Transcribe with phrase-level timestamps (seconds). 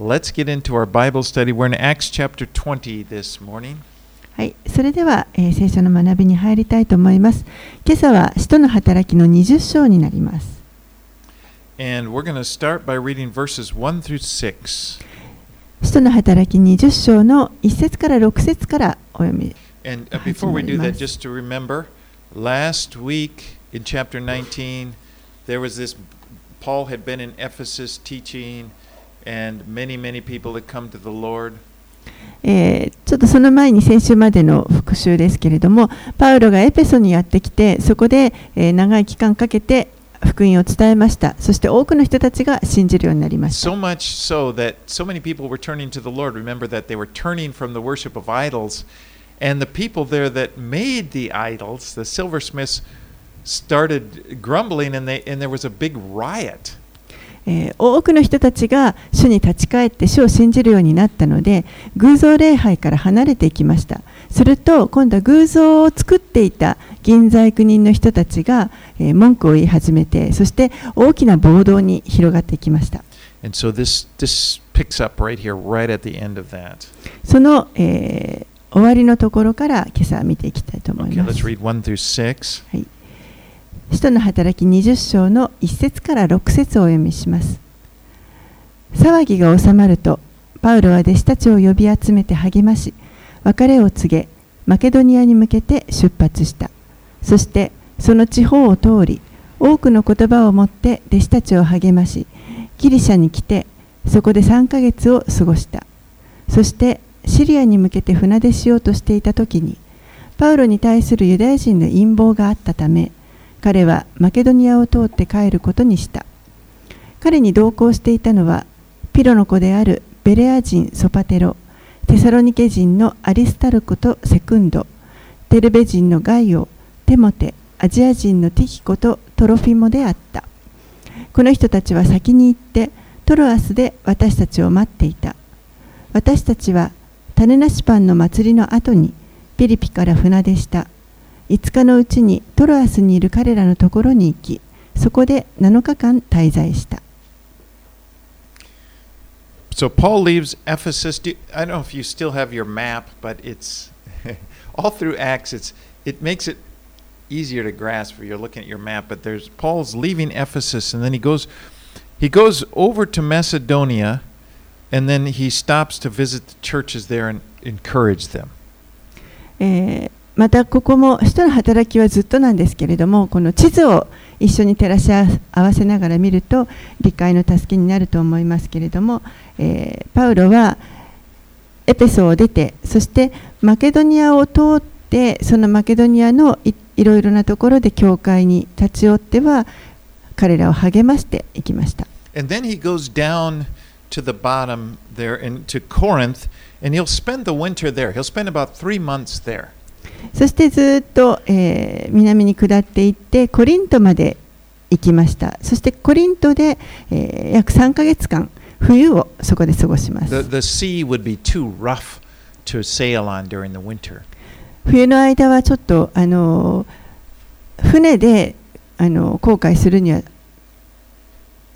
[0.00, 1.52] let's get into our Bible study.
[1.52, 3.76] We're in Acts chapter 20 this morning.
[4.36, 7.44] はい、それでは、えー聖書の学びに入りたいと思います。
[7.86, 10.62] 今朝は使徒の働きの20章になります。
[11.78, 15.00] And we're going to start by reading verses 1 through 6.
[15.82, 19.54] 使徒の働き20章の1節から6節からお読み。
[19.84, 21.86] And uh, before we do that, 始まります just to remember,
[22.34, 24.94] last week in chapter 19,
[25.46, 25.96] there was this
[26.60, 28.70] Paul had been in Ephesus teaching,
[29.24, 31.54] and many, many people had come to the Lord.
[32.42, 39.88] えーちょっとその前に先週までの復習ですけれども、パウロがエペソにやってきて、そこで、えー長い期間かけて
[40.24, 41.34] 福音を伝えました。
[41.38, 43.70] そして多くの人たちが信じるようになりました。
[43.70, 46.34] So much so that so many people were turning to the Lord.
[46.34, 48.84] Remember that they were turning from the worship of idols,
[49.40, 52.82] and the people there that made the idols, the silversmiths,
[53.44, 56.76] started grumbling, and they and there was a big riot.
[57.45, 61.65] えー多くの人たちが主に立ち返って主を信じるようになったので
[61.97, 73.03] 偶像礼拝から離れていきましたすると今度は偶像を作っていた銀細工人の人たちが、えー文句を言い始めてそして大きな暴動に広がっていきました
[73.43, 76.87] And so this this picks up right here, right at the end of that.
[77.23, 82.85] その、えー終わりのところから今朝見ていきたいと思い Okay, ま let's す read 1 through 6.
[83.91, 87.59] 使徒の働き20章の1節から6節をお読みします。
[88.93, 90.19] 騒ぎが収まると、
[90.61, 92.93] パウロは弟子たちを呼び集めて励まし、
[93.43, 94.27] 別れを告げ、
[94.65, 96.71] マケドニアに向けて出発した。
[97.21, 99.19] そして、その地方を通り、
[99.59, 102.25] 多くの言葉を持って弟子たちを励まし、
[102.77, 103.67] ギリシャに来て、
[104.07, 105.85] そこで3ヶ月を過ごした。
[106.49, 109.77] そして、シリアに向けて船出しようとしていた時に、
[110.37, 113.11] パウロに対するユダヤ人の陰謀があったため、
[113.61, 116.25] 彼はマケドニアを通って帰ることにした。
[117.19, 118.65] 彼に同行していたのは
[119.13, 121.55] ピロの子であるベレア人ソパテロ
[122.07, 124.87] テサロニケ人のアリスタルコとセクンド
[125.49, 126.67] テルベ人のガイオ
[127.05, 130.43] テモテアジア人のティキコとトロフィモであった。
[131.33, 132.89] この人たちは先に行って
[133.25, 135.35] トロアスで私たちを待っていた。
[136.13, 136.91] 私たちは
[137.35, 139.13] 種なしパンの祭りの後に
[139.57, 140.87] ピリピから船出した。
[141.51, 144.61] 5日のうちにトロアスにいる彼らのところに行き、
[144.95, 147.01] そこで7日間滞在した。
[149.71, 151.19] So Paul leaves Ephesus.
[151.19, 153.91] Do, I don't know if you still have your map, but it's
[154.75, 155.51] all through Acts.
[155.51, 155.73] It's
[156.05, 156.55] it makes it
[157.29, 159.09] easier to grasp if you're looking at your map.
[159.09, 161.49] But there's Paul's leaving Ephesus, and then he goes
[162.17, 164.21] he goes over to Macedonia,
[164.89, 168.51] and then he stops to visit the churches there and encourage them.
[169.59, 174.07] えーまたここも使徒の働きはずっとなんですけれども、この地図を
[174.39, 176.67] 一緒に照らし合わせながら見ると
[176.99, 179.21] 理解の助けになると思いますけれども、
[179.59, 180.79] えーパウロは
[181.85, 183.31] エペソを出て、そして
[183.61, 189.67] マケドニアを通って、そのマケドニアのいいろいろなところで教会に立ち寄っては、
[190.35, 192.07] 彼らを励ましていきました。
[192.35, 193.65] And then he goes down
[194.09, 196.49] to the bottom there into Corinth,
[196.83, 198.13] and he'll spend the winter there.
[198.13, 199.67] He'll spend about three months there.
[200.33, 204.37] そしてずっと、えー南に下っていってコリントまで
[204.89, 205.57] 行きました。
[205.61, 206.77] そしてコリントで、
[207.11, 210.49] えー約3ヶ月間冬をそこで過ごしま The, す。
[210.49, 212.21] The sea would be too rough
[212.65, 214.21] to sail on during the winter.
[214.85, 218.55] 冬の間はちょっとあのー船で
[218.97, 220.21] あのー航海するには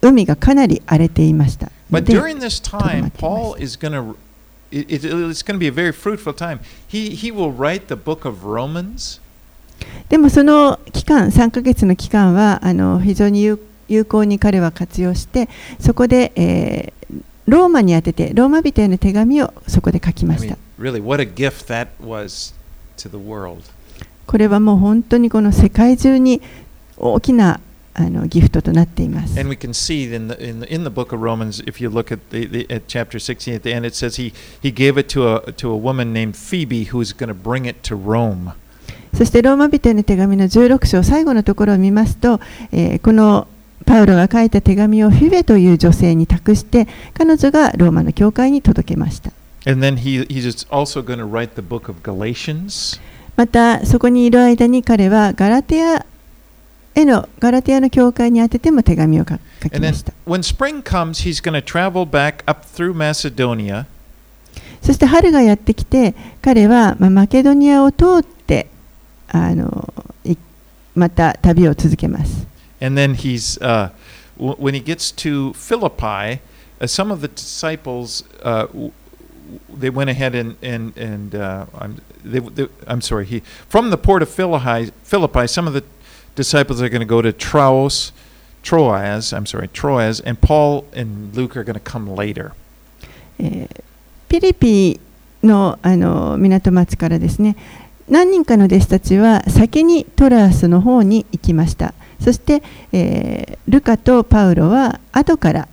[0.02, 1.72] 海がかなり荒れていました。
[1.91, 4.16] But で during this time, Paul is going to,
[10.09, 15.50] でもその期間、3ヶ月の期間はあの非常に有,効に彼は活用して、
[15.80, 20.58] そこで、えー、ローマに当てて、ローマみたいな手紙をそこで書きました。
[24.26, 26.42] これはもう本当にこの世界中に
[26.97, 27.59] 大きな
[27.97, 29.39] あのギフトとなっています。
[29.39, 32.13] And we can see in the, in the, in the book of Romans, if you look
[32.13, 35.08] at, the, the, at chapter 16 at the end, it says he, he gave it
[35.09, 38.53] to a, to a woman named Phoebe who's going to bring it to Rome.
[39.14, 42.41] そしてローマ人への手紙の16章最後のところを見ますと、
[42.73, 43.47] えーこの
[43.85, 49.31] パウロが書いた手紙をフィベという女性に託して彼女がローマの教会に届けました。
[49.67, 52.99] And then he, he's also going to write the book of Galatians.
[53.35, 56.05] またそこにいる間に彼はガラテア
[56.96, 60.14] へのガラテアの教会に宛てても手紙を書書きました。
[60.26, 63.86] when spring comes, he's going to travel back up through Macedonia.
[64.82, 68.68] そして春がやってきて彼は、まあ、マケドニアを通って
[69.28, 69.94] あの
[70.24, 70.38] い
[70.96, 72.47] また旅を続けます。
[72.80, 73.92] And then he's, uh,
[74.38, 76.40] when he gets to Philippi,
[76.80, 78.68] uh, some of the disciples, uh,
[79.70, 83.26] they went ahead and and and uh, I'm they, they, I'm sorry.
[83.26, 85.84] He from the port of Philippi, Philippi, some of the
[86.35, 88.11] disciples are going to go to Troas,
[88.61, 92.53] Troas, I'm sorry, Troas, and Paul and Luke are going to come later.
[93.40, 93.67] Eh,
[94.28, 94.99] ピリピ
[95.43, 97.55] の,あの港町からですね、
[98.09, 101.93] 何人かの弟子たちは先にトラスの方に行きました。
[102.20, 105.67] そして、えー、ルカとパウロは後から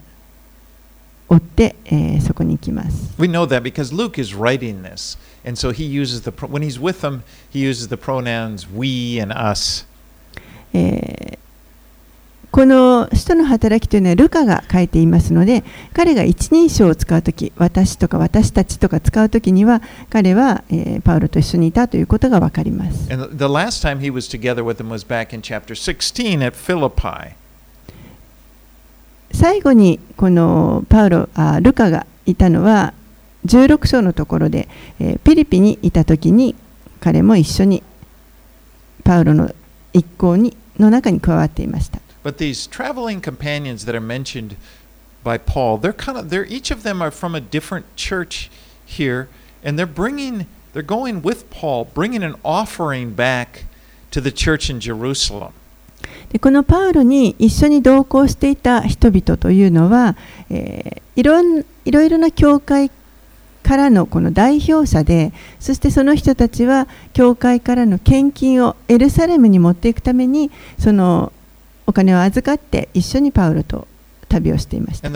[1.28, 3.14] 追って、えー、そこに行きます。
[3.18, 5.18] We know that because Luke is writing this.
[5.44, 9.32] And so he uses the, when he's with them, he uses the pronouns we and
[9.32, 9.86] us.
[10.72, 11.38] えー
[12.50, 15.64] この使徒の働きというのはルカが書いていますので
[15.94, 19.80] 彼が一人称を使うとき私とか私たちとか使うときには
[20.10, 26.42] 彼は、えーパウロと一緒にいたということが分かります And the- the last time he was together with them was back in chapter 16
[26.46, 27.32] at Philippi.
[29.32, 32.92] 最後にこのパウロあルカがいたのは
[33.46, 34.68] 16章のところで、
[35.00, 36.54] えーピリピにいた時に
[37.00, 37.82] 彼も一緒に
[39.04, 39.50] パウロの
[39.94, 41.99] 一行にの中に加わっていました。
[42.23, 44.57] But these traveling companions that are mentioned
[45.23, 48.49] by Paul, they're kind of they're each of them are from a different church
[48.85, 49.27] here,
[49.63, 53.65] and they're bringing they're going with Paul, bringing an offering back
[54.11, 55.51] to the church in Jerusalem.
[56.29, 60.15] でこのパウロに一緒に同行していた人々というのは、
[60.49, 62.91] えーいろんいろいろな教会
[63.72, 71.32] からのこの代表者で、そしてその人たちは教会からの献金をエルサレムに持っていくためにその
[71.86, 73.88] お金を預かって一緒にパウロと
[74.28, 75.08] 旅をしていました。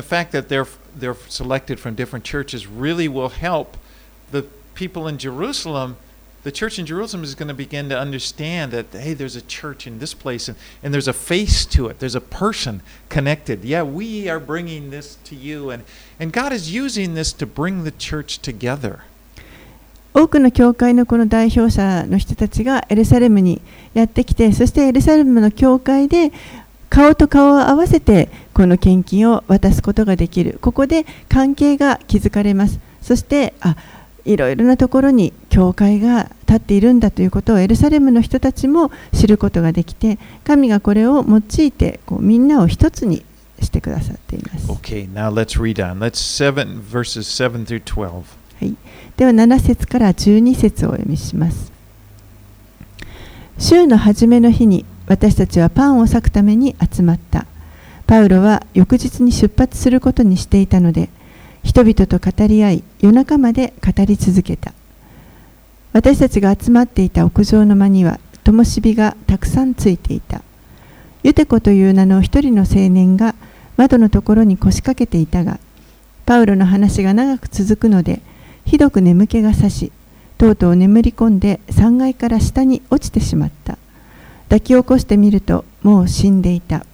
[6.47, 9.85] The church in Jerusalem is going to begin to understand that hey, there's a church
[9.85, 11.99] in this place, and, and there's a face to it.
[11.99, 13.65] There's a person connected.
[13.65, 15.83] Yeah, we are bringing this to you, and
[16.21, 19.01] and God is using this to bring the church together.
[20.15, 23.61] 多くの教会のこの代表者の人たちがエルサレムに
[23.93, 26.31] やってきてそしてエルサレムの教会で
[26.89, 33.77] 顔と顔を合わせてこの献金を渡すことができるここで関係が築かれますそしてあ
[34.27, 43.25] いろいろなところに教会が立っているんだということをエルサレムの人たちも知ることができて神がこれを用いてこうみんなを一つに
[43.63, 44.71] してくださっています。
[44.71, 45.99] Okay, now let's read on.
[45.99, 48.25] Let's seven verses seven through twelve.
[48.59, 48.77] はい、
[49.17, 51.73] では7節から12節をお読みします。
[53.59, 57.47] 週の初めの日に私たちはパンを裂くために集まった。
[58.07, 61.09] パウロは翌日に出発することにしていたので、
[61.67, 64.73] 人々と語り合い、夜中まで語り続けた。
[65.93, 70.43] 私たちが集まっていた屋上の間には、灯火がたくさんついていた。
[71.25, 73.35] ユテコという名の一人の青年が
[73.77, 75.59] 窓のところに腰掛けていたが、
[76.25, 78.23] パウロの話が長く続くので、
[78.65, 79.91] ひどく眠気がさし、
[80.39, 83.77] とうとう眠り込んで3階から下に落ちてしまった。
[84.45, 86.87] 抱き起こしてみると、もう死んでいた。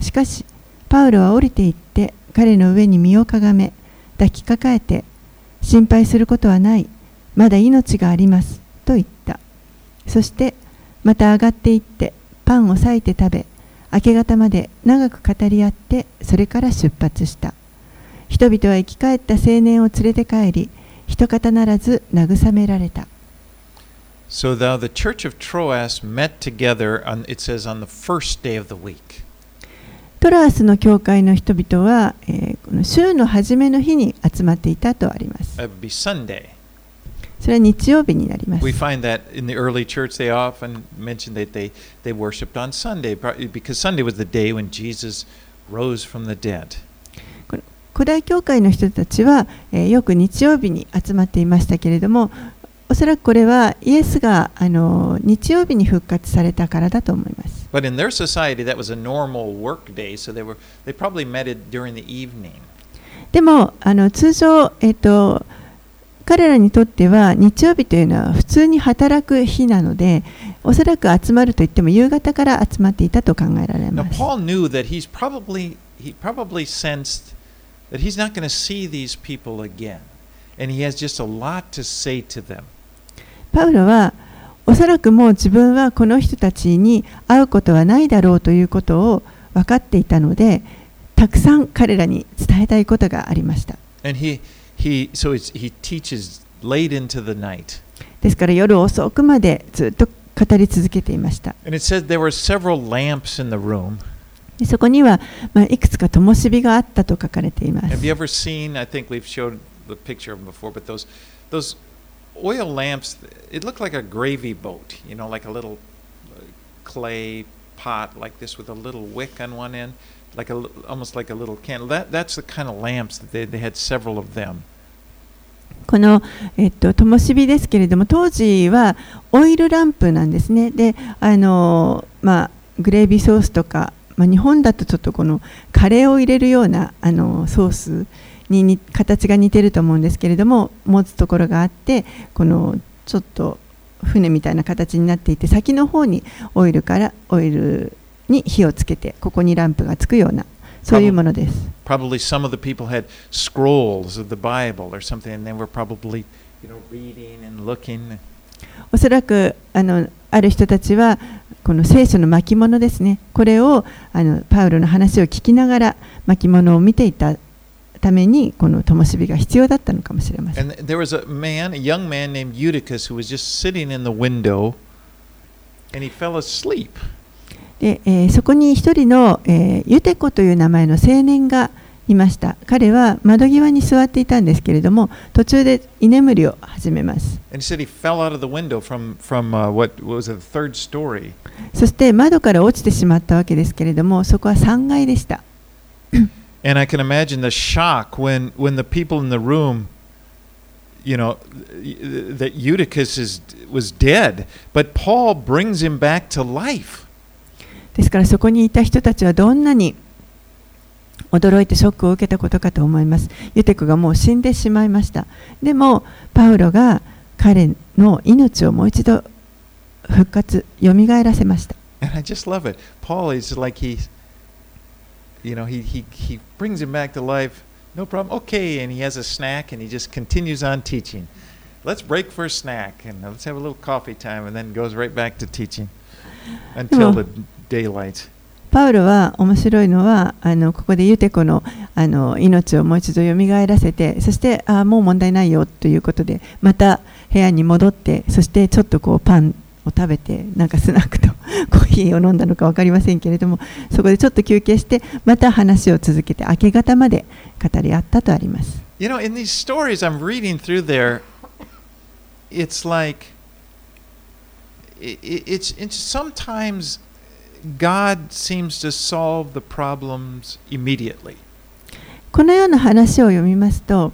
[0.00, 0.44] しかし、
[0.90, 3.72] パウロは降りて行って、彼の上に身をかがめ、
[4.22, 5.02] 抱きかかえて、
[5.62, 6.88] 心配することはない。
[7.34, 8.60] まだ命があります。
[8.84, 9.40] と言った。
[10.06, 10.54] そして、
[11.02, 12.12] また上がって行って、
[12.44, 13.46] パンを裂いて食べ、
[13.92, 17.52] 明け方まで長く語り合って、それから出発した。
[18.28, 20.70] 人々は生き返った青年を連れて帰り、
[21.08, 23.08] 一方ならず慰められた。
[24.30, 28.68] So thou the church of Troas met together on it says on the first day of
[28.68, 29.21] the week.
[30.22, 35.56] トラースの教会の人々は、えーこの週の初めの日に集まっていたとあります。
[37.40, 38.70] それは日曜日になります We。
[38.70, 41.72] find that in the early church they often mentioned that they,
[42.04, 43.16] they worshipped on Sunday
[43.50, 45.26] because Sunday was the day when Jesus
[45.68, 46.78] rose from the dead.
[47.92, 52.30] 古代教会の人たちは、えーよく日曜日に集まっていましたけれども、
[52.88, 57.61] おそらくこれはイエスがあの日曜日に復活されたからだと思います。
[57.72, 61.50] But in their society that was a normal work day, so they were they probably met
[61.50, 62.60] it during the evening.
[63.32, 65.44] でもあの通常、えっと
[66.24, 70.22] 彼らにとっては日曜日というのは普通に働く日なので
[70.62, 74.20] おそらく集まるといっても夕方から集まっていたと考えられ Now ます。
[74.20, 77.34] Paul knew that he's probably he probably sensed
[77.90, 79.98] that he's not going to see these people again.
[80.58, 82.64] And he has just a lot to say to them.
[83.52, 84.12] パウロは
[84.66, 89.22] おそらくもう自分はこの人たちに会うことはないだろうということを
[89.54, 90.62] 分かっていたので
[91.16, 93.76] たくさん彼らに伝えたいことがありました。
[98.20, 101.54] ですから夜遅くまでずっと語り続けていました。
[104.64, 105.20] そこには
[105.54, 107.86] まあいくつか灯火があったと書かれています。
[112.36, 113.16] Oil lamps.
[113.50, 115.00] It looked like a gravy boat.
[115.06, 115.78] You know, like a little
[116.84, 117.44] clay
[117.76, 119.94] pot like this with a little wick on one end,
[120.36, 121.88] like a almost like a little candle.
[121.88, 124.64] That that's the kind of lamps that they they had several of them.
[125.86, 126.22] この、
[126.56, 128.96] えっと、灯火ですけれども当時は
[129.32, 135.40] オイルランプなんですねであの、まあ、グレービーソースとか、まあ、日本だとちょっとこの
[135.72, 138.06] カレーを入れるようなあのソース
[138.52, 142.04] にに形が似てると思うんですけれども持つところがあって
[142.34, 143.58] このちょっと
[144.04, 146.22] 船みたいな形になっていて先の方に
[146.54, 147.96] オイルからオイル
[148.28, 150.46] に火をつけてここにランプがつくような
[150.82, 151.70] そういうものです。
[151.84, 156.24] Probably some of the people had scrolls of the Bible or something, and they were probably
[156.62, 158.18] you know reading and looking.
[158.92, 161.18] おそらくあのある人たちは
[161.64, 167.36] この聖書の巻物ですねこれをあのパウロの話を聞きながら巻物を見ていた
[168.02, 170.68] ためにこの灯火が必要だったのかもしれません。
[178.30, 181.70] そこに一人の、ユテコという名前の青年が
[182.08, 182.56] いました。
[182.66, 187.40] 彼は窓際に座っていたんですけれども、途中で居眠りを始めます。
[191.72, 195.44] そして窓から落ちてしまったわけですけれども、そこは3階でした。
[196.64, 199.88] And I can imagine the shock when when the people in the room,
[201.04, 201.38] you know,
[202.38, 203.40] that Eutychus is
[203.70, 207.06] was dead, but Paul brings him back to life.
[207.94, 209.94] ですからそこにいた人たちはどんなに
[211.30, 213.28] 驚いてショックを受けたことかと思います。
[213.54, 215.26] ユテコがもう死んでしまいました。
[215.62, 217.02] でもパウロが
[217.36, 219.24] 彼の命をもう一度
[220.04, 221.74] 復活、よみがえらせました。
[222.00, 222.78] And I just love it.
[223.00, 224.08] Paul is like he's,
[225.43, 227.63] you know, he, he, he brings him back to life.
[227.95, 228.35] No problem.
[228.37, 228.79] Okay.
[228.79, 231.27] And he has a snack and he just continues on teaching.
[231.83, 234.93] Let's break for a snack and let's have a little coffee time and then goes
[234.93, 235.89] right back to teaching
[236.75, 237.25] until the
[237.69, 238.29] daylight.
[238.69, 241.63] パウロは面白いのはあのここでユテコの
[241.95, 246.99] あの命をもう一度よみがえらせてそしてあもう問題ないよということでまた
[247.31, 253.58] 部屋に戻ってそしてちょっとこうパン を食べてなんかスナックとコーヒーを飲んだのか分かりませんけれども
[253.90, 257.24] そこでちょっと休憩してまた話を続けて明け方まで
[257.62, 258.82] 語り合ったとあります。
[258.98, 261.22] You know, in these stories I'm reading through there,
[262.50, 263.26] it's like
[265.00, 267.00] it's, it's sometimes
[267.78, 271.36] God seems to solve the problems immediately.
[272.30, 274.12] このような話を読みますと、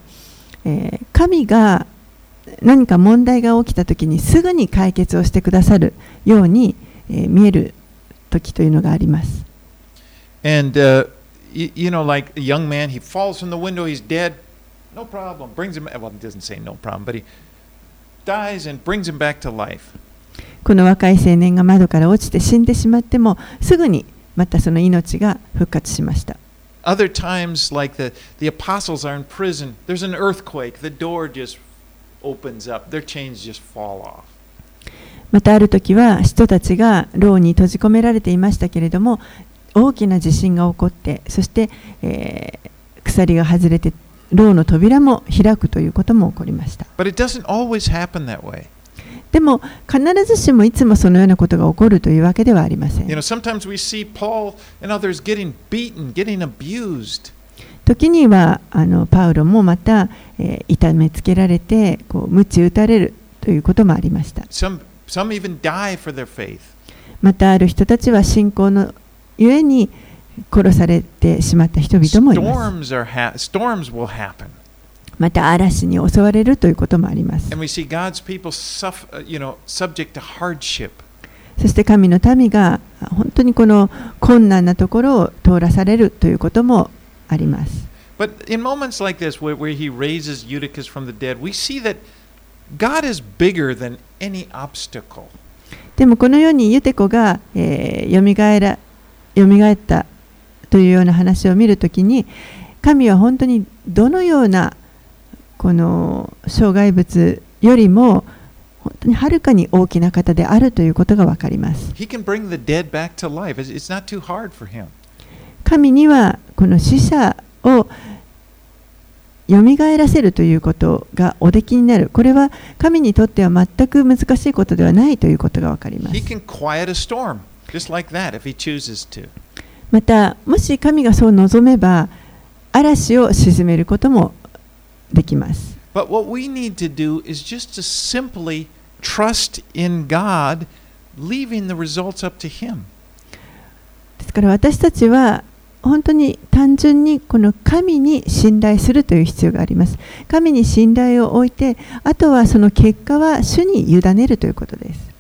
[0.65, 1.85] えー神が
[2.63, 5.93] 何か問題が起きた時にすぐに解決をしてくださる
[6.25, 6.75] ように、
[7.11, 7.75] えー見える
[8.31, 9.45] 時というのがあります。
[10.45, 11.09] And uh,
[11.53, 14.35] you, you know, like a young man, he falls from the window, he's dead,
[14.95, 15.55] no problem.
[15.55, 15.85] Brings him.
[15.85, 17.25] Well, it doesn't say no problem, but he
[18.25, 19.99] dies and brings him back to life.
[20.65, 24.05] この若い青年が窓から落ちて死んでしまってもすぐに
[24.37, 26.37] またその命が復活しました。
[26.85, 31.59] Other times, like the the apostles are in prison, there's an earthquake, the door just
[35.31, 39.21] またある時は人たちが牢に閉じ込められていましたけれども
[39.75, 41.69] 大きな地震が起こってそして、
[42.03, 42.59] え、
[43.05, 43.93] 鎖が外れて
[44.33, 46.87] 牢の扉も開くということも起こりました。
[49.33, 49.61] でも
[49.91, 53.09] 必ずしもいつもそのようなことが起こるというわけではありません。
[57.89, 66.59] 時にはあのパウロもまた、えー痛めつけられてこう鞭打たれるということもありました Some some even die for their faith.
[67.23, 68.95] またある人たちは信仰の
[69.39, 69.89] ゆえに
[70.53, 74.47] 殺されてしまった人々もいます Storms are ha- storms will happen.
[75.19, 80.91] また嵐に襲われるということもあります And we see God's people suffer, uh, you know, subject to hardship.
[81.61, 82.79] そして神の民が
[83.11, 83.91] 本当にこの
[84.21, 86.91] 困難なところを通らされるということも
[87.29, 87.87] あります
[88.19, 91.81] But in moments like this, where, where he raises Eutychus from the dead, we see
[91.81, 91.99] that
[92.77, 95.27] God is bigger than any obstacle.
[95.97, 98.79] でもこのようにユテコが、えー、よみがえら
[99.35, 100.07] よみがえった
[100.71, 102.27] というような話を見るときに
[102.83, 104.77] 神は本当にどのような
[105.57, 108.25] この障害物よりも
[108.81, 113.61] 本当にはるかに大きな方であるということが分かります He can bring the dead back to life.
[113.61, 114.87] It's, it's not too hard for him.
[115.69, 117.87] 神にはこの死者を
[119.49, 126.17] よみがえらせるということがおできになるこれは神にとっては全く難しいことではないということが分かります。
[129.91, 132.09] またもし神がそう望めば
[132.73, 134.33] 嵐を沈めることも
[135.13, 135.77] できます。
[144.19, 145.45] ですから私たちは
[145.89, 149.99] 本当に単純にこの神に信頼するという必要があります。
[150.29, 155.11] 神に信頼を置いて、あとはその結果は主に委ねるということです。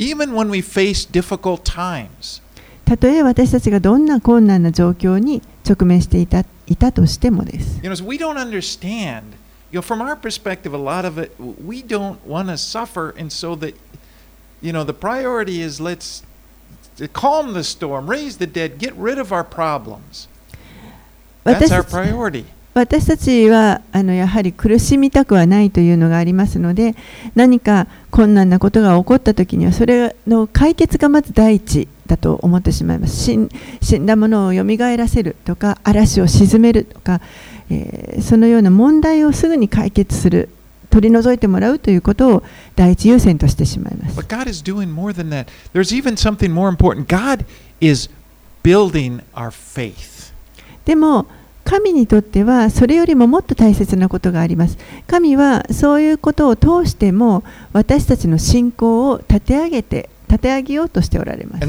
[2.85, 7.81] たとえ私たちがどんな困難な状況に直面していたいたとしてもです。
[7.83, 9.23] you know, we don't understand.
[9.71, 13.31] You know, from our perspective, a lot of it, we don't want to suffer, and
[13.31, 13.75] so that,
[14.63, 16.23] you know, the priority is let's
[17.13, 20.29] calm the storm, raise the dead, get rid of our problems.
[21.45, 22.45] 私 That's our たち priority.
[22.75, 26.95] 私たちはあのやはり苦しみたくはないというのがありますので
[27.35, 33.49] 何か困難なことが起こった時にはそれの解決がまず第一だと思ってしまいます死ん
[33.83, 37.21] 死んだものをよみがえらせるとか嵐を鎮めるとか、
[37.71, 40.49] えーそのような問題をすぐに解決する
[40.90, 42.42] 取り除いてもらうということを
[42.76, 45.47] 第一優先としてしまいます But God is doing more than that.
[45.73, 47.07] There's even something more important.
[47.07, 47.45] God
[47.80, 48.09] is
[48.62, 50.18] building our faith.
[50.88, 51.26] でも
[51.64, 54.78] 神にとってはそれよりももっと大切なことがあります。
[55.07, 61.62] 神はそういうことを通しても私たちの信仰を立て上げて立て上げようとしておられます。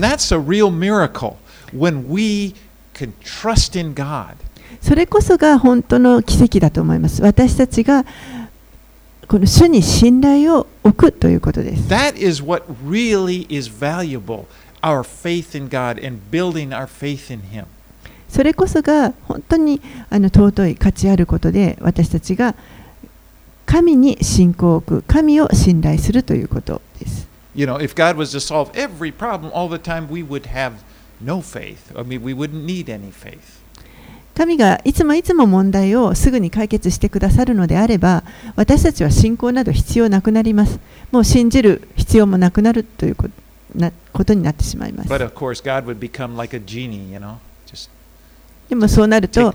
[4.79, 7.21] それこそが本当の奇跡だと思います。
[7.21, 8.05] 私たちが
[9.27, 11.41] この主に信頼を置くという。
[11.41, 11.89] ことです。
[18.29, 22.55] それこそが本当にあの尊い価値あることで私たちが
[23.65, 27.27] 神に信仰を置く神を信頼するということです。
[27.55, 30.74] You know, if God was to solve every problem all the time, we would have
[31.21, 31.77] no faith.
[31.95, 33.59] I mean, we wouldn't need any faith.
[34.36, 38.24] 神がいつもいつも問題をすぐに解決してくださるのであれば
[38.55, 40.79] 私たちは信仰など必要なくなります
[41.12, 43.32] もう信じる必要もなくなるということ
[43.75, 47.36] なことになってしまいます But of course, God would become like a genie, you know,
[48.69, 49.51] でもそうなると、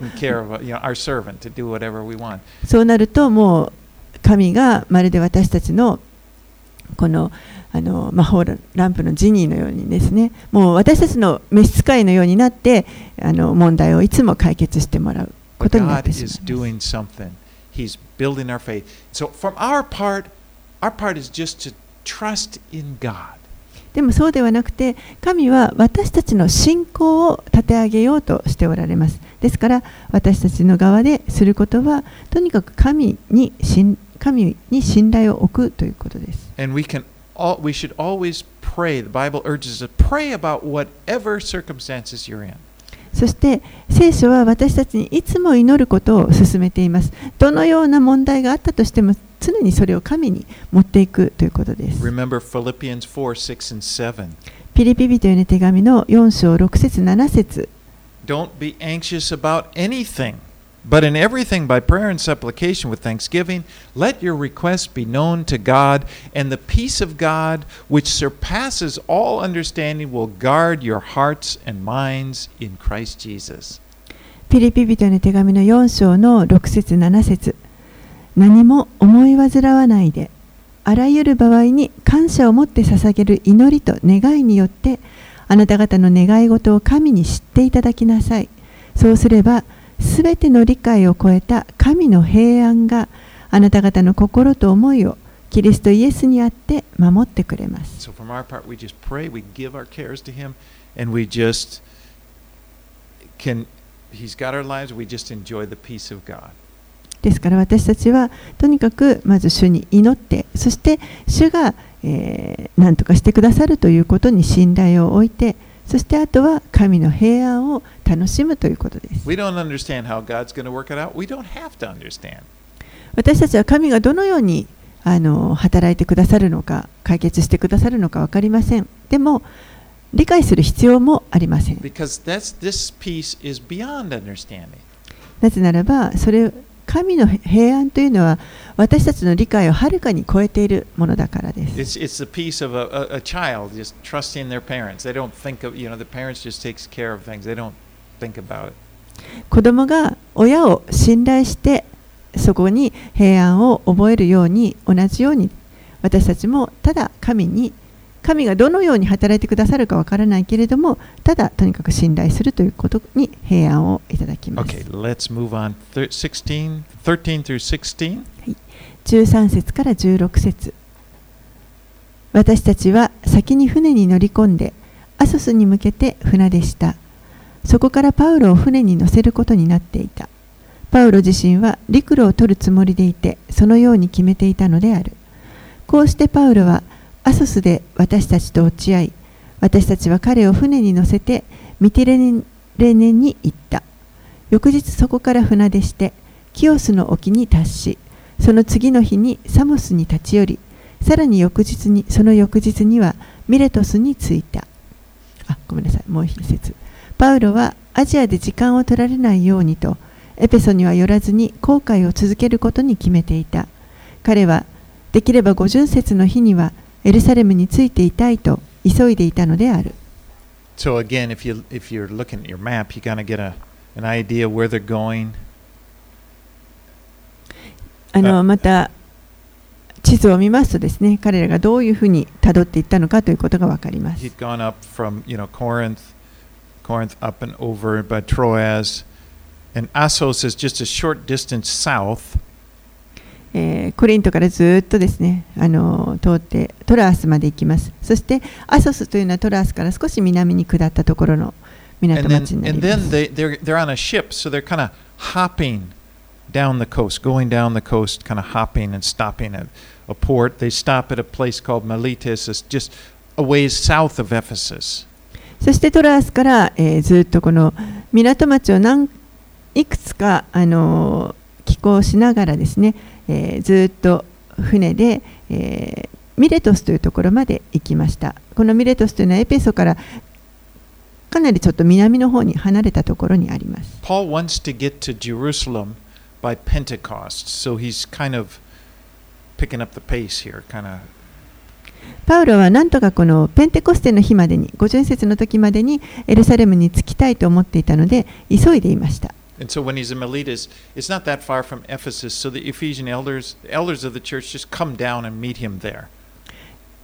[2.67, 3.73] そうなると、もう
[4.21, 5.99] 神がまるで私たちの
[6.97, 7.31] この,
[7.71, 12.85] あの魔法ランプのジニーのようにですね、もう私たちの召使いのようになって、
[13.21, 16.41] あの問題をいつも解決してもらうことになってます。
[23.95, 37.05] でもそうではなくて神は私たちの信仰を立て上げようとしておられますですから私たちの側ですることはとにかく神に信神に信頼を置くということです And we can
[37.35, 39.01] all, we should always pray.
[39.01, 42.55] The Bible urges us to pray about whatever circumstances you're in.
[43.13, 54.30] そして聖書は私たちにいつも祈ることを勧めていますどのような問題があったとしても常にそれを神に持っていくということです Remember Philippians 4, 6, and 7.
[54.74, 57.68] ピリピ人への手紙の4章6節7節
[58.26, 60.36] Don't be anxious about anything,
[60.88, 63.64] but in everything by prayer and supplication with thanksgiving,
[63.96, 69.40] let your requests be known to God, and the peace of God, which surpasses all
[69.40, 73.80] understanding, will guard your hearts and minds in Christ Jesus.
[74.48, 77.54] ピリピ人への手紙の4章の6節7節
[78.35, 80.29] 何も思い煩わないで
[80.83, 84.99] あらゆる場合に感謝を持って捧げる祈りと願いによって
[85.47, 88.49] あなた方の願い事を神に知っていただきなさい
[88.95, 89.63] そうすれば
[89.99, 93.07] すべての理解を超えた神の平安が
[93.49, 95.17] あなた方の心と思いを
[95.49, 100.55] キリストイエスにあって守ってくれます So, from our part, we just pray, we give our cares to Him,
[100.97, 101.81] and we just
[103.37, 103.65] can,
[104.11, 106.51] He's got our lives, we just enjoy the peace of God.
[107.25, 115.55] ですから私たちはとにかくまず主に祈ってそして主が、えー何とかしてくださるということに信頼を置いて
[115.87, 119.25] そしてあとは神の平安を楽しむということです.
[123.15, 124.67] 私たちは神がどのように
[125.03, 129.41] あの働いてくださるのか解決してくださるのか分かりませんでも
[130.13, 131.77] 理解する必要もありません.
[135.41, 136.51] なぜならばそれ
[136.85, 138.39] 神の平安というのは
[138.77, 141.77] 私たちの理解をはるかに超えているものだからです。
[149.49, 151.85] 子供が親を信頼して
[152.35, 155.49] そこに平安を覚えるように同じように
[156.01, 157.73] 私たちもただ神に。
[158.25, 164.75] 神がどのように働いてくださるかわからないけれどもただとにかく信頼するということに平安をいただきます。
[164.75, 165.75] Okay, let's move on.
[165.93, 168.23] Thir- 16, 13 through 16.
[169.05, 170.73] 13節から16節
[172.33, 174.73] 私たちは先に船に乗り込んで
[175.19, 176.95] アソスに向けて船でした
[177.63, 180.27] そこからパウロを船に乗せることになっていた
[180.89, 185.13] パウロ自身は陸路を取るつもりでいてそのように決めていたのである
[185.85, 186.81] こうしてパウロは
[187.25, 189.13] アソスで私たちと落ち合い
[189.59, 191.43] 私たちは彼を船に乗せて
[191.81, 192.31] ミテレネ
[193.11, 193.83] に行った
[194.49, 196.13] 翌日そこから船出して
[196.53, 197.97] キオスの沖に達し
[198.39, 200.59] その次の日にサモスに立ち寄り、
[201.01, 203.15] さらに翌日に、その翌日には
[203.47, 204.67] ミレトスに着いた。
[205.47, 206.75] あ、ごめんなさい、もう一節。
[207.17, 209.97] パウロはアジアで時間を取られないようにと、
[210.37, 213.67] エペソには寄らずに航海を続けることに決めていた。
[214.23, 214.65] 彼は、
[215.11, 216.73] できれば五巡節の日には
[217.05, 219.93] エルサレムについていたいと急いでいたのである。
[220.75, 223.53] So again, if you if you're looking at your map, you kind of get a
[223.95, 225.33] an idea where they're going.
[228.11, 228.89] あのあまた
[230.01, 234.25] 地図を見ますとですね、彼らがどういうふうに辿っていったのかということがわかります。
[234.25, 235.99] He'd gone up from you know Corinth,
[236.83, 239.05] Corinth up and over by Troas,
[239.75, 242.39] and Assos is just a short distance south.
[243.57, 247.93] えー、コリントからずっとですねあの通ってトラースまで行きます。
[248.01, 251.53] そしてアソスというのはトラースから少し南に下ったところの
[252.01, 252.81] 港町になり
[265.61, 267.73] そしてトラースから、えー、ずっとこの
[268.11, 269.09] 港町を何
[269.73, 272.95] いくつか、あの、寄港しながらですね
[273.27, 274.25] えーずっと
[274.61, 278.35] 船で、えーミレトスというところまで行きました。
[278.55, 279.97] このミレトスというのはエペソから
[281.29, 283.99] かなりちょっと南の方に離れたところにあります。
[284.01, 285.95] Paul wants to get to Jerusalem
[286.41, 288.59] by Pentecost, so he's kind of
[289.57, 290.99] picking up the pace here, kind of
[292.25, 299.33] パウロはなんとかこのペンテコステの日までに、五巡節の時までにエルサレムに着きたいと思っていたので、急いでいました。
[299.59, 303.55] And so when he's in Miletus, it's not that far from Ephesus, so the Ephesian elders,
[303.69, 306.09] elders of the church, just come down and meet him there.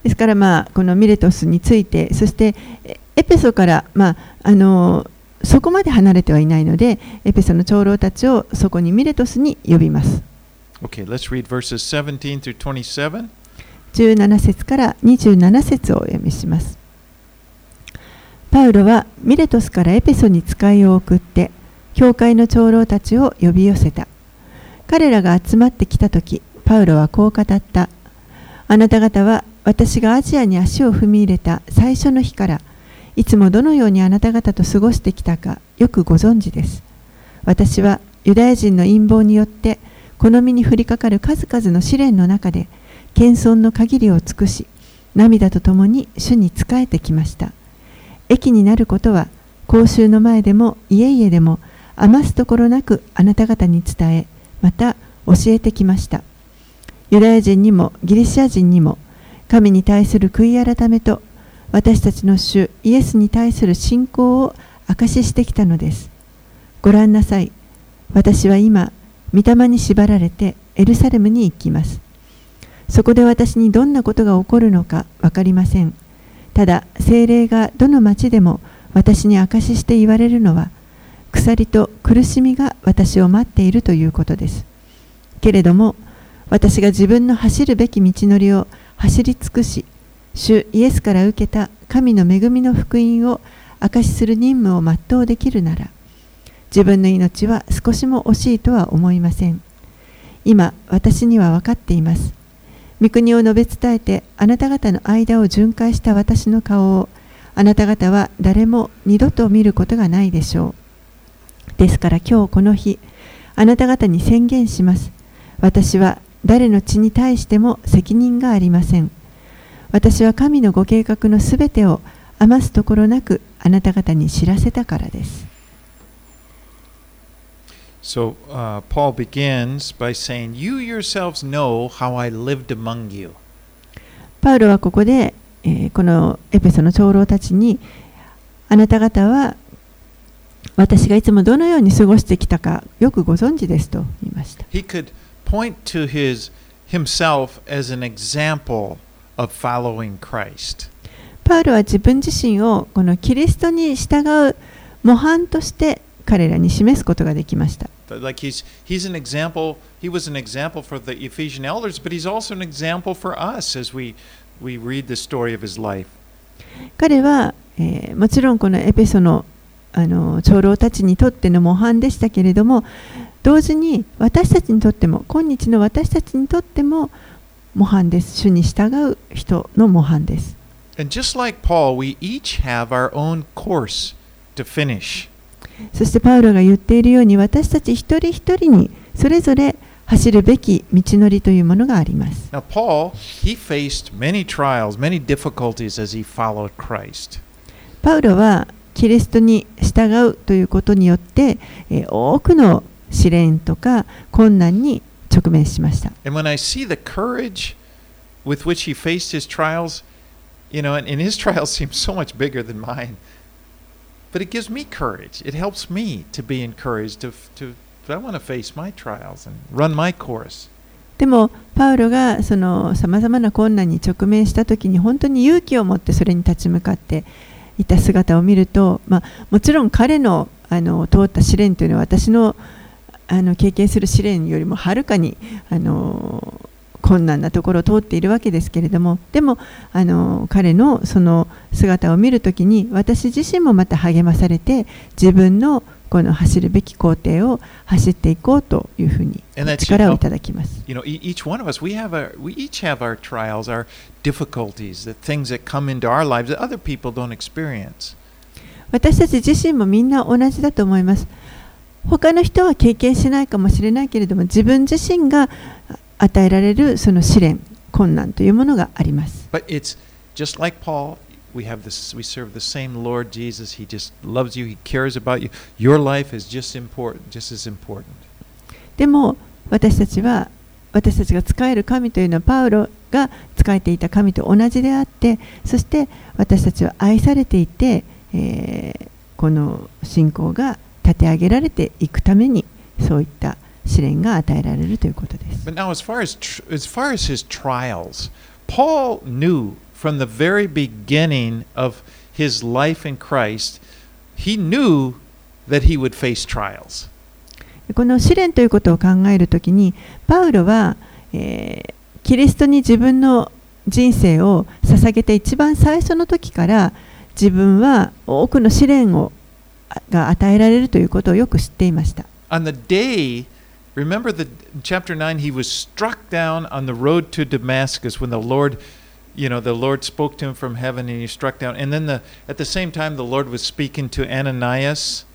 [0.04, 5.10] ですから、まあ、このミレトスについて、そしてえエペソから、まあ、あの
[5.44, 10.24] そこまで離れてはいないので、エペソの長老たちをそこにミレトスに呼びます。
[10.84, 13.30] Okay, let's read verses 17 through 27.
[13.94, 16.78] 17節から27節をお読みします。
[18.50, 21.52] パウロはミレトスからエペソに使いを送って、
[21.94, 24.08] 教会の長老たちを呼び寄せた。
[24.88, 27.90] 彼らが集まってきたとき、パウロはこう語った。
[28.68, 32.62] あなた方は私がアジアに足を踏み入れた最初の日から、
[33.16, 36.84] いつもどのようにあなた方と過ごしてきたかよくご存知です。
[37.44, 39.80] 私はユダヤ人の陰謀によって、
[40.18, 42.68] この身に降りかかる数々の試練の中で、
[43.14, 44.68] 謙遜の限りを尽くし、
[45.16, 47.52] 涙とともに主に仕えてきました。
[48.30, 49.28] 益になることは、
[49.68, 51.60] 公衆の前でも家々でも
[51.96, 54.28] 余すところなくあなた方に伝え、
[54.62, 56.24] また教えてきました。
[57.10, 58.98] ユダヤ人にもギリシャ人にも、
[59.48, 61.22] 神に対する悔い改めと、
[61.72, 64.56] 私たちの主イエスに対する信仰を
[64.88, 66.10] 証ししてきたのです。
[66.82, 67.52] ご覧なさい。
[68.14, 68.92] 私は今、
[69.34, 72.02] 御霊に縛られてエルサレムに行きます。
[72.90, 75.94] そこで私にどんなことが起こるのか分かりません。
[76.54, 78.60] ただ、精霊がどの町でも
[78.94, 80.70] 私に証しして言われるのは、
[81.32, 84.66] 鎖と苦しみが私を待っているということです。
[85.42, 85.96] けれども、
[86.50, 88.68] 私が自分の走るべき道のりを
[88.98, 89.86] 走り尽くし、
[90.36, 93.42] 主イエスから受けた神の恵みの福音を
[93.80, 95.90] 証しする任務を全うできるなら、
[96.68, 99.62] 自分の命は少しも惜しいとは思いません。
[100.46, 102.34] 今、私には分かっています。
[103.02, 107.10] 御国を述べ伝えてあなた方の間を巡回した私の顔を
[107.56, 110.81] あなた方は誰も二度と見ることがないでしょう。
[111.82, 113.00] ですから今日この日、
[113.56, 115.12] あなた方に宣言します。
[115.62, 119.10] 私は誰の血に対しても責任がありません。
[119.92, 122.00] 私は神のご計画のすべてを
[122.38, 125.48] 余すところなくあなた方に知らせたからです。
[128.04, 133.32] So uh, Paul begins by saying, You yourselves know how I lived among you.
[134.40, 137.80] パウロはここで、えーこのエペソの長老たちに
[138.70, 139.56] あなた方は
[140.76, 144.66] 私がいつもどのように過ごしてきたかよくご存知ですと言いました。
[144.72, 145.12] He could
[145.46, 146.52] point to his
[146.90, 148.98] himself as an example
[149.38, 150.90] of following Christ.
[151.44, 154.56] パウロは自分自身をこのキリストに従う
[155.04, 157.90] 模範として彼らに示すことができました。
[158.10, 159.78] Like he's he's an example.
[160.02, 163.78] He was an example for the Ephesian elders, but he's also an example for us
[163.78, 164.16] as we
[164.62, 166.08] we read the story of his life.
[166.98, 169.46] 彼は、えーもちろんこのエペソの
[169.94, 172.84] あの長老たちにとっての模範でしたけれども
[173.44, 177.10] 同時に私たちにとっても今日の私たちにとっても
[177.76, 180.58] 模範です主に従う人の模範です
[180.98, 184.14] And just like Paul, we each have our own course
[184.56, 185.30] to finish.
[185.94, 189.76] そしてパウロが言っているように私たち一人一人にそれぞれ
[190.06, 197.40] 走るべき道のりというものがあります Now, Paul, he faced many trials, many difficulties as he followed Christ.
[198.02, 198.68] パウロは
[199.02, 201.58] キリストに従うということによって、
[201.90, 205.02] えー多くの試練とか困難に
[205.36, 207.76] 直面しました And when I see the courage
[208.46, 210.04] with which he faced his trials,
[210.70, 213.18] you know, and, and his trials seem so much bigger than mine,
[214.32, 215.42] but it gives me courage.
[215.44, 217.74] It helps me to be encouraged to, to
[218.08, 220.70] I want to face my trials and run my course.
[221.18, 227.24] でもパウロがそのさまざまな困難に直面した時に本当に勇気を持ってそれに立ち向かって
[227.82, 232.56] いた姿を見ると、まあ、もちろん彼のあの通った試練というのは私の
[233.28, 235.38] あの経験する試練よりもはるかに
[235.70, 236.62] あの
[237.02, 239.58] 困難なところを通っているわけですけれどもでも
[239.92, 244.86] あの彼のその姿を見るときに私自身もまた励まされて
[245.22, 249.42] 自分のこの走るべき工程を走っていこうというふに
[249.78, 250.84] 力をいただきます。
[258.92, 261.28] 私たち自身もみんな同じだと思います。
[262.06, 265.50] 他の人は経験しないかもしれないけれども、自分自身が
[266.18, 267.62] 与えられるその試練、
[267.94, 269.48] 困難というものがあります。
[271.54, 272.16] We have this.
[272.16, 273.78] We serve the same Lord Jesus.
[273.78, 274.66] He just loves you.
[274.66, 275.50] He cares about you.
[275.78, 278.06] Your life is just important, just as important.
[278.98, 279.38] でも
[279.70, 280.50] 私たちは
[280.94, 289.12] 私たちが使える神というのはパウロが使えていた神と同じであってそして私たちは愛されていて、えー
[289.42, 292.64] この信仰が立て上げられていくために
[293.00, 295.68] そういった試練が与えられるということです。
[295.68, 296.38] But now, as far as
[296.72, 298.30] as far as his trials,
[298.68, 302.02] Paul knew from the very beginning of
[302.34, 303.80] his life in Christ,
[304.36, 305.16] he knew
[305.68, 307.10] that he would face trials.
[307.94, 309.94] この試練ということを考えるときに
[310.26, 310.96] パウロは、
[311.34, 313.52] えーキリストに自分の
[313.88, 316.94] 人生を捧げて一番最初の時から
[317.34, 319.32] 自分は多くの試練を
[319.90, 322.26] あが与えられるということをよく知っていました。
[322.50, 323.46] On the day,
[323.96, 324.48] remember the
[324.84, 328.78] chapter 9 he was struck down on the road to Damascus when the Lord
[329.36, 332.06] you know the Lord spoke to him from heaven and he struck down and then
[332.06, 335.26] the at the same time the Lord was speaking to Ananias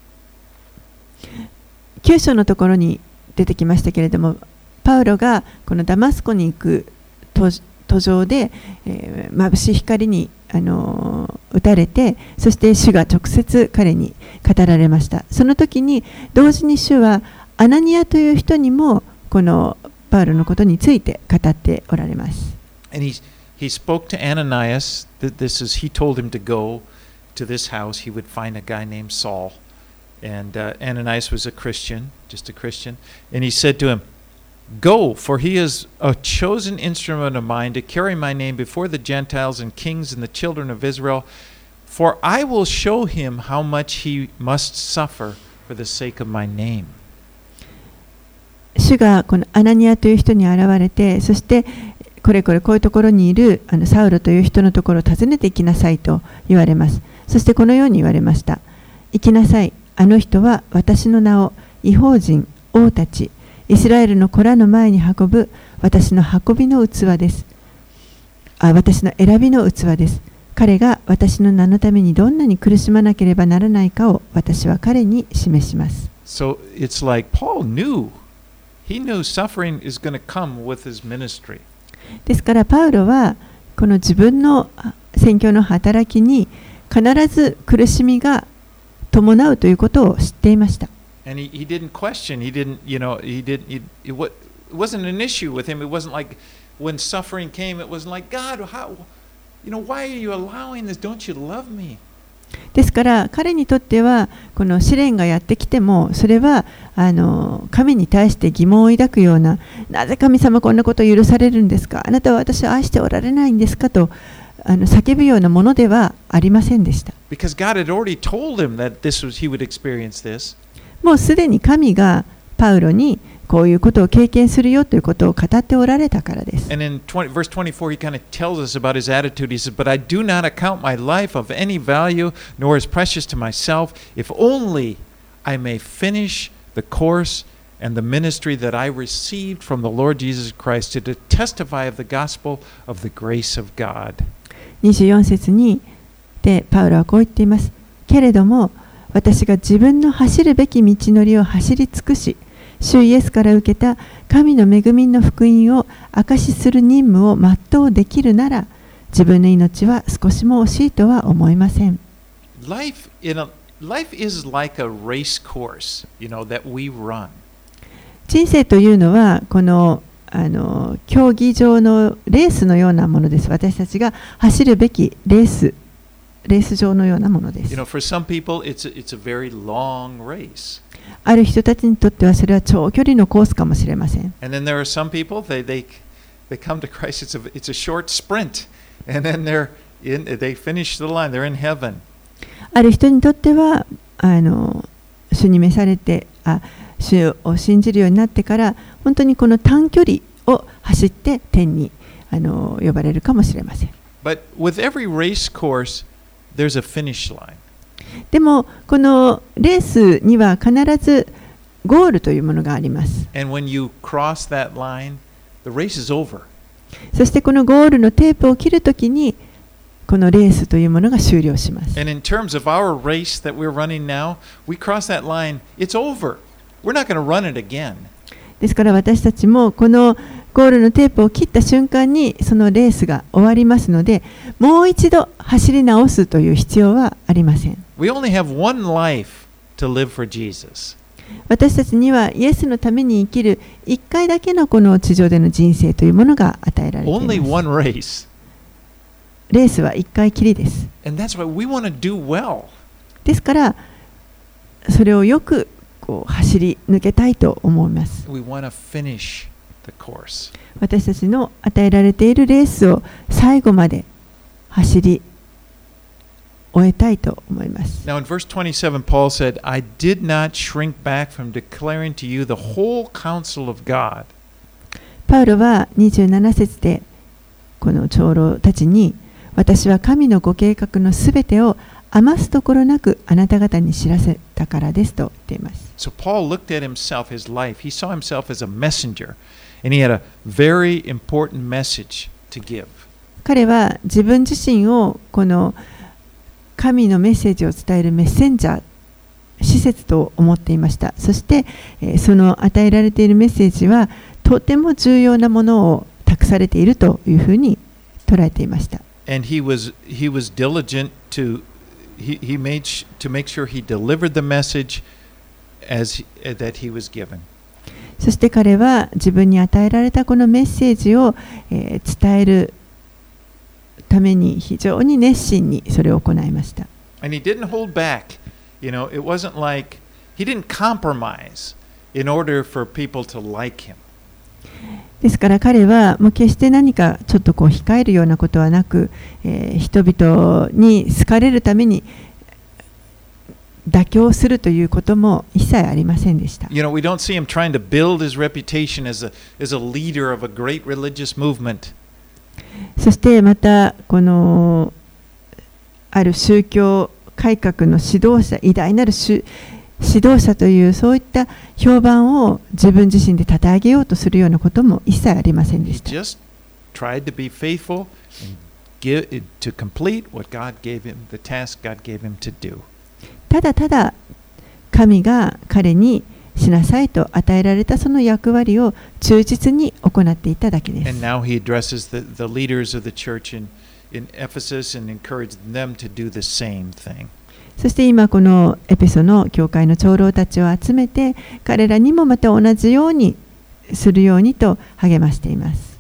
[2.02, 3.00] 9章のところに
[3.36, 4.36] 出てきましたけれども
[4.84, 6.86] パウロがこのダマスコに行く
[7.34, 7.50] 途
[7.86, 8.50] 途上で、
[8.84, 14.14] えー眩しい光に、あのー打たれてそして主が直接彼に
[14.46, 16.04] 語られましたその時に
[16.34, 17.22] 同時に主は
[17.56, 19.78] アナニアという人にもこの
[20.10, 22.54] パウロのことについて語っておられます
[23.55, 26.81] he he spoke to Ananias that this is he told him to go
[27.35, 29.53] to this house he would find a guy named Saul
[30.23, 32.97] and uh, Ananias was a Christian just a Christian
[33.31, 34.01] and he said to him
[34.79, 38.97] Go, for he is a chosen instrument of mine to carry my name before the
[38.97, 41.25] Gentiles and kings and the children of Israel.
[41.85, 45.35] For I will show him how much he must suffer
[45.67, 46.85] for the sake of my name.
[48.77, 51.65] 主がこのアナニアという人に現れてそして
[52.26, 57.00] これこれこういうところにいるあのサウロという人のところを訪ねて行きなさいと言われます。
[57.28, 58.58] そしてこのように言われました。
[59.12, 59.72] 行きなさい。
[59.94, 61.52] あの人は私の名を
[61.84, 63.30] 違法人王たち
[63.68, 65.48] イスラエルの子らの前に運ぶ
[65.80, 67.46] 私の運びの器です。
[68.58, 70.20] あ私の選びの器です。
[70.56, 76.10] 彼が私の名のためにどんなに苦しまなければならないかを私は彼に示します。
[76.24, 78.10] So it's like Paul knew.
[78.88, 81.60] He knew suffering is going to come with his ministry.
[82.24, 83.36] ですからパウロは
[83.76, 86.46] この自分のあ宣教の働きに
[86.92, 88.46] 必ず苦しみが
[89.10, 90.88] 伴うということを知っていました。
[91.26, 92.40] And he, he didn't question.
[92.40, 94.14] He didn't, you know, he didn't, he, it
[94.72, 95.82] wasn't an issue with him.
[95.82, 96.36] It wasn't like
[96.78, 98.96] when suffering came, it wasn't like, God, how,
[99.64, 100.96] you know, why are you allowing this?
[100.96, 101.98] Don't you love me?
[102.74, 112.02] ですから彼にとってはこの試練がやってきてもそれはあの神に対して疑問を抱くようななぜ神様こんなことを許されるんですか？
[112.06, 113.88] あなたは私を愛しておられないんですか？
[113.88, 114.10] と
[114.64, 117.14] あの叫ぶようなものではありませんでした。
[121.02, 122.24] もうすでに神が
[122.56, 126.68] パウロにこういうことを経験するよということを語っておられたからです。
[144.82, 145.80] 24節の最
[146.82, 147.52] 後の言には、
[149.12, 150.10] 私の人生は何でもないのすが、私のも
[151.96, 152.26] ないのす。
[152.26, 152.36] が、私ののですが、私ののですが、私の人生、
[152.80, 153.96] 主イエスから受けた
[154.28, 158.66] 神の恵みの福音を証しする任務を全うできるなら、
[159.10, 161.98] 自分の命は少しも惜しいとは思いません。
[162.68, 163.48] Life, in a,
[163.80, 167.28] life is like a race course, you know, that we run.
[168.28, 173.48] 人生というのはこのあの競技場のレースのようなものです。
[173.48, 175.72] 私たちが走るべきレース、
[176.46, 177.84] レース場のようなもので You す know,。
[177.84, 180.82] for some people, it's a, it's a very long race.
[181.24, 184.32] ある人たちにとってはそれは長距離のコースかもしれません。
[192.72, 193.86] ある人にとっては
[194.18, 194.88] あの
[195.32, 196.60] に召されてあ、
[196.98, 201.90] 主を信じるようになってから、本当にこの短距離を走って天に
[202.30, 203.90] あの呼ばれるかもしれません。
[208.30, 211.26] でもこのレースには必ず
[211.86, 213.28] ゴールというものがあります。
[217.14, 219.34] そしてこのゴールのテープを切るときに
[220.06, 221.98] このレースというものが終了します。
[228.60, 230.16] ですから私たちもこの
[230.54, 234.22] ゴールのテープを切った瞬間にそのレースが終わりますので
[234.58, 237.85] もう一度走り直すという必要はありません。
[237.98, 239.46] We only have one life
[239.78, 240.96] to live for Jesus.
[241.48, 248.28] 私たちにはイエスのために生きる一回だけのこの地上での人生というものが与えられています one race.
[249.50, 252.64] レースは一回きりです And that's why we want to do well.
[253.24, 253.76] ですから
[254.88, 255.66] それをよく
[256.00, 259.48] こう走り抜けたいと思います We want to finish
[259.84, 260.52] the course.
[260.80, 264.04] 私たちの与えられているレースを最後まで
[264.68, 265.22] 走り
[266.76, 272.44] 終えたいと思います Now, in verse 27, Paul said, I did not shrink back from declaring to you
[272.44, 274.26] the whole counsel of God.
[275.26, 277.02] パウロは27節で
[277.80, 279.14] この長老たちに
[279.54, 281.78] 私は神のご計画のすべてを
[282.10, 285.94] 余すところなくあなた方に知らせたからですと言っています。
[285.96, 287.80] So, Paul looked at himself, his life.
[287.80, 289.34] He saw himself as a messenger,
[289.82, 292.86] and he had a very important message to give.
[293.44, 295.74] 彼は自分自身をこの
[296.76, 298.82] 神のメッセージを伝えるメッセンジャー、
[299.62, 301.14] 施設と思っていました。
[301.16, 301.64] そして、
[302.00, 304.08] えーその与えられているメッセージは
[304.42, 307.78] とても重要なものを託されているというふうに
[308.26, 309.00] 捉えていました。
[309.28, 311.62] And he was he was diligent to
[312.18, 312.82] he, he made
[313.18, 315.02] to make sure he delivered the message
[315.88, 317.38] as he, uh, that he was given.
[318.18, 321.34] そして彼は自分に与えられたこのメッセージを、
[321.70, 322.74] えー伝える
[324.08, 326.86] ために非常に熱心にそれを行いました。
[335.22, 339.10] ですから彼はもう決して何かちょっとこう控えるようなことはなく、
[339.44, 342.02] えー、人々に好かれるために
[343.88, 346.68] 妥協するということも一切ありませんでした。
[352.98, 354.92] そしてまたこの
[356.10, 359.44] ある宗教改革の指導者偉大なる指
[360.00, 366.10] 導者というそういった評判を自分自身で立て上げようとするようなことも一切ありませんでした。
[373.48, 374.14] ただただ
[374.90, 376.22] 神が彼に
[376.56, 381.04] しなさいと与えられたその役割を忠実に行っていただけです。
[387.76, 393.36] そして今このエペソの教会の長老たちを集めて彼らにもまた同じように
[393.92, 395.98] するようにと励ましています。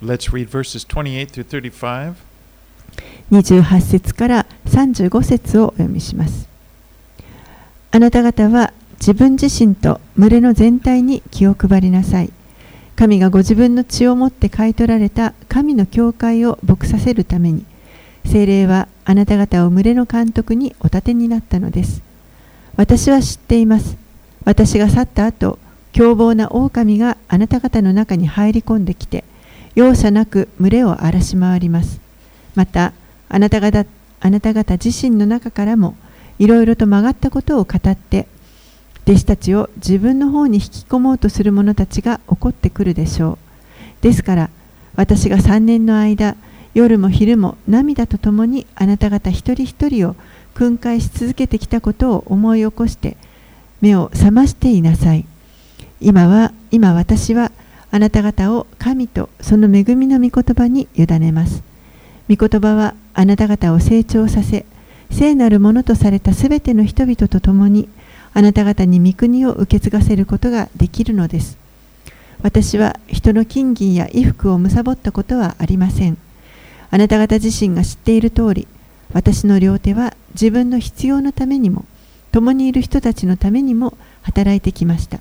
[3.30, 6.48] 28節から35節をお読みします。
[7.90, 12.32] あなた方は自分自身と群れの全体に気を配りなさい。
[12.96, 17.64] 神がご自分の血をもって買い取られた神の教会を牧させるために、
[18.24, 22.02] 精霊はあなた方を群れの監督にお立てになったのです。
[22.76, 23.96] 私は知っています。
[24.44, 25.58] 私が去った後
[25.92, 29.24] 凶暴な狼があなた方の中に入り込んできて
[29.74, 32.00] 容赦なく群れを荒らし回ります。
[32.54, 32.92] また
[33.28, 33.84] あなた方
[34.20, 35.96] あなた方自身の中からも
[36.38, 38.28] いろいろと曲がったことを語って
[39.06, 43.38] 弟子たちを自分の方に引き込もうとする者たちが起こってくるでしょ
[44.00, 44.02] う。
[44.02, 44.50] ですから
[44.96, 46.36] 私が3年の間
[46.74, 50.16] 夜も昼も涙とともにあなた方一人一人を
[50.54, 53.16] 訓戒し続けてきたことを思い起こして
[53.80, 55.24] 目を覚ましていなさい。
[56.00, 57.52] 今は今私は
[57.92, 61.62] あなた方を神とその恵みの御言葉に委ねます。
[62.28, 64.66] 御言葉はあなた方を成長させ
[65.10, 67.88] 聖なるものとされたすべての人々と共に
[68.36, 71.56] あなた方に御国を受け継がせることができるのです。
[72.42, 76.18] 私は人の金銀や衣服を貪ったことはありません。
[76.90, 78.68] あなた方自身が知っている通り
[79.14, 81.86] 私の両手は自分の必要のためにも
[82.30, 85.20] 共にいる人たちのためにも働いてきました。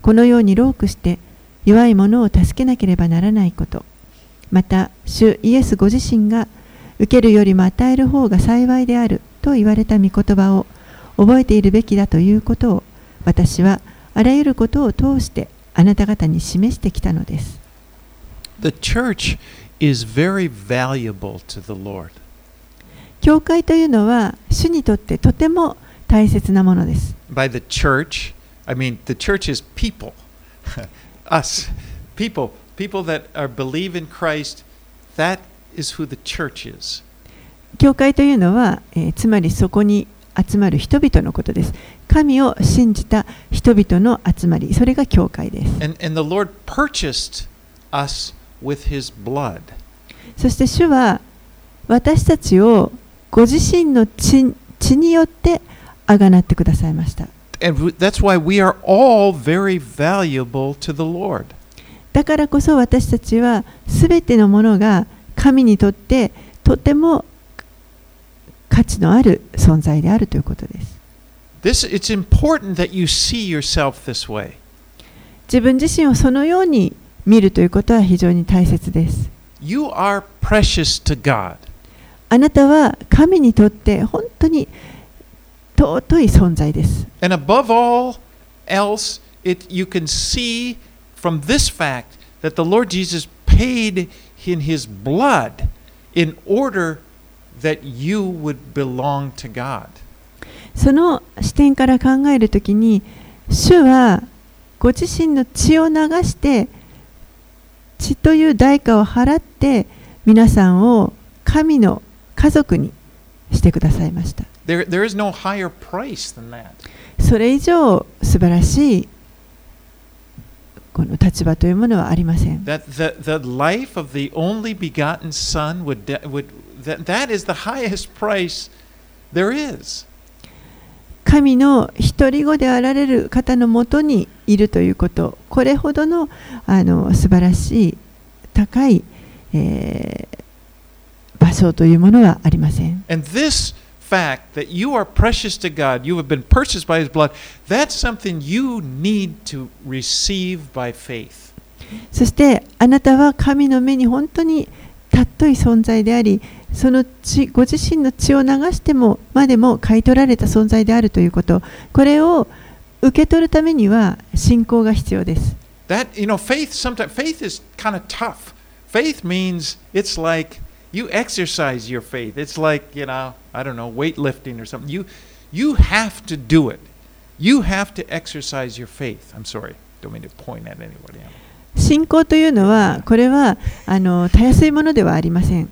[0.00, 1.18] このようにロークして
[1.66, 3.84] 弱い者を助けなければならないこと。
[4.50, 6.48] また主イエスご自身が
[6.98, 10.64] 受けるよりも与える方が幸いであると言われた御言葉を
[11.18, 12.82] 覚えているべきだということを
[13.24, 13.80] 私は
[14.14, 17.58] あらゆることを通してあなた方に示してきたのです。
[18.60, 19.38] The church
[19.80, 22.10] is very valuable to the Lord.
[23.20, 27.16] 教会というのは主にとってとても大切なものです。
[27.32, 28.32] By the church,
[28.64, 30.12] I mean the church is people.
[31.30, 31.68] Us,
[32.16, 34.64] people, people that are believe in Christ,
[35.16, 35.40] that
[35.76, 37.02] is who the church is.
[37.76, 40.06] 教会というのは、えー、つまりそこに
[40.38, 41.72] 集まる人々のことです。
[42.06, 45.84] 神を信じた人々の集まり、それが教会です。
[45.84, 47.48] And, and the Lord purchased
[47.90, 49.60] us with his blood.
[50.36, 51.20] そして主は
[51.86, 52.92] 私たちを
[53.30, 55.60] ご自身の血血によって
[56.06, 57.28] あがなってくださいました。
[57.60, 61.46] And that's why we are all very valuable to the Lord.
[62.12, 66.32] だからこそ私たちはすべてのものが神にとって
[66.64, 67.24] とても
[68.68, 70.98] 価値のある存在であるということです。
[71.62, 74.52] This, it's important that you see yourself this way.
[75.46, 76.94] 自分自身をそのように
[77.26, 79.30] 見るということは非常に大切です。
[79.60, 81.56] You are precious to God.
[82.28, 84.68] あなたは神にとって本当に
[85.76, 87.06] 尊い存在です。
[87.20, 88.18] And above all
[88.66, 90.76] else, it, you can see
[91.16, 94.08] from this fact that the Lord Jesus paid
[94.46, 95.68] in his blood
[96.14, 96.98] in order
[97.62, 99.88] that you would belong to God.
[100.74, 103.02] その視点から考えるときに、
[103.50, 104.22] 主は
[104.78, 106.68] ご自身の血を流して
[107.98, 109.86] 血という代価を払って
[110.24, 111.12] 皆さんを
[111.44, 112.02] 神の
[112.36, 112.92] 家族に
[113.52, 114.44] してくださいました。
[114.66, 116.70] There, there is no higher price than that.
[117.18, 119.08] それ以上素晴らしい
[120.92, 122.64] この立場というものはありません。
[122.64, 126.46] That the, the life of the only begotten Son would, would
[126.84, 128.70] that, that is the highest price
[129.32, 130.06] there is.
[131.24, 136.28] 神の独り子であられる方のもとにいるということ、これほどの
[136.66, 137.98] あの素晴らしい
[138.54, 139.04] 高い、
[139.52, 140.44] えー、
[141.38, 143.04] 場所というものはありません。
[143.10, 147.30] And this fact that you are precious to God, you have been purchased by His blood,
[147.68, 151.52] that's something you need to receive by faith.
[152.10, 154.66] そしてあなたは神の目に本当に
[155.12, 156.40] 尊い存在であり、
[156.72, 161.62] その血ご自身の血を流してもまでも買い取られた存在であるということ、
[161.92, 162.46] これを
[163.00, 165.56] 受け取るためには信仰が必要です。
[165.88, 168.54] That, you know, faith, sometimes, faith is kind of tough.
[168.90, 170.60] Faith means it's like
[170.92, 172.36] you exercise your faith.
[172.36, 174.88] It's like, you know, I don't know, weightlifting or something.
[174.88, 175.06] You,
[175.50, 176.80] you have to do it.
[177.38, 179.32] You have to exercise your faith.
[179.34, 179.76] I'm sorry.
[180.02, 181.20] Don't mean to point at anybody.
[181.76, 183.56] 信仰というのは、これは
[183.86, 185.70] あのたやすいものではありません。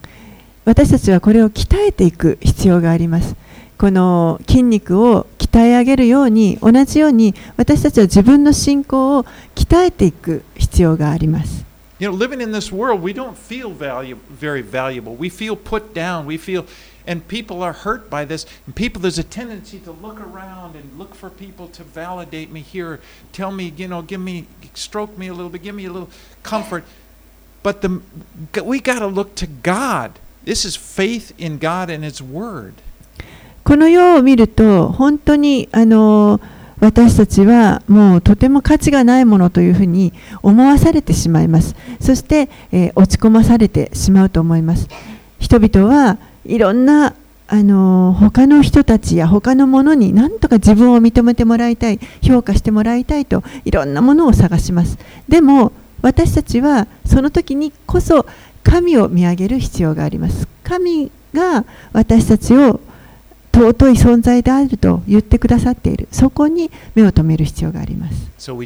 [0.67, 3.37] 私たちはこれを鍛えていく必要があります。
[3.79, 11.64] この筋肉を鍛え上げるように、同じように私たちは自分の信仰を鍛えていく必要があります。
[12.01, 15.17] You know, living in this world, we don't feel value, very valuable.
[15.17, 16.27] We feel put down.
[16.27, 16.64] We feel,
[17.07, 18.45] and people are hurt by this.
[18.67, 22.62] And people, there's a tendency to look around and look for people to validate me
[22.62, 22.99] here,
[23.33, 26.11] tell me, you know, give me, stroke me a little bit, give me a little
[26.43, 26.83] comfort.
[27.62, 28.03] But the,
[28.64, 30.19] we got to look to God.
[30.47, 32.74] This is faith in God and His Word.
[33.64, 36.40] この世を見ると本当にあの
[36.78, 40.12] 私たちはもうとても価値がないものというふうに
[40.44, 41.74] 思わされてしまいます。
[42.01, 44.86] そして、えー、落ち込まされてしまうと思います。
[45.40, 47.14] 人々はいろんな
[47.49, 55.70] あの他の人たちや他のものに何とか自分を認めてもらいたい評価してもらいたいといろんなものを探しますでも
[56.03, 58.26] 私たちはその時にこそ
[58.67, 60.49] 神を見上げる必要があります。
[60.64, 62.81] 神が私たちを
[63.53, 66.09] 尊い存在であると言ってくださっている。
[66.11, 68.29] そこに目を留める必要があります。
[68.39, 68.57] So.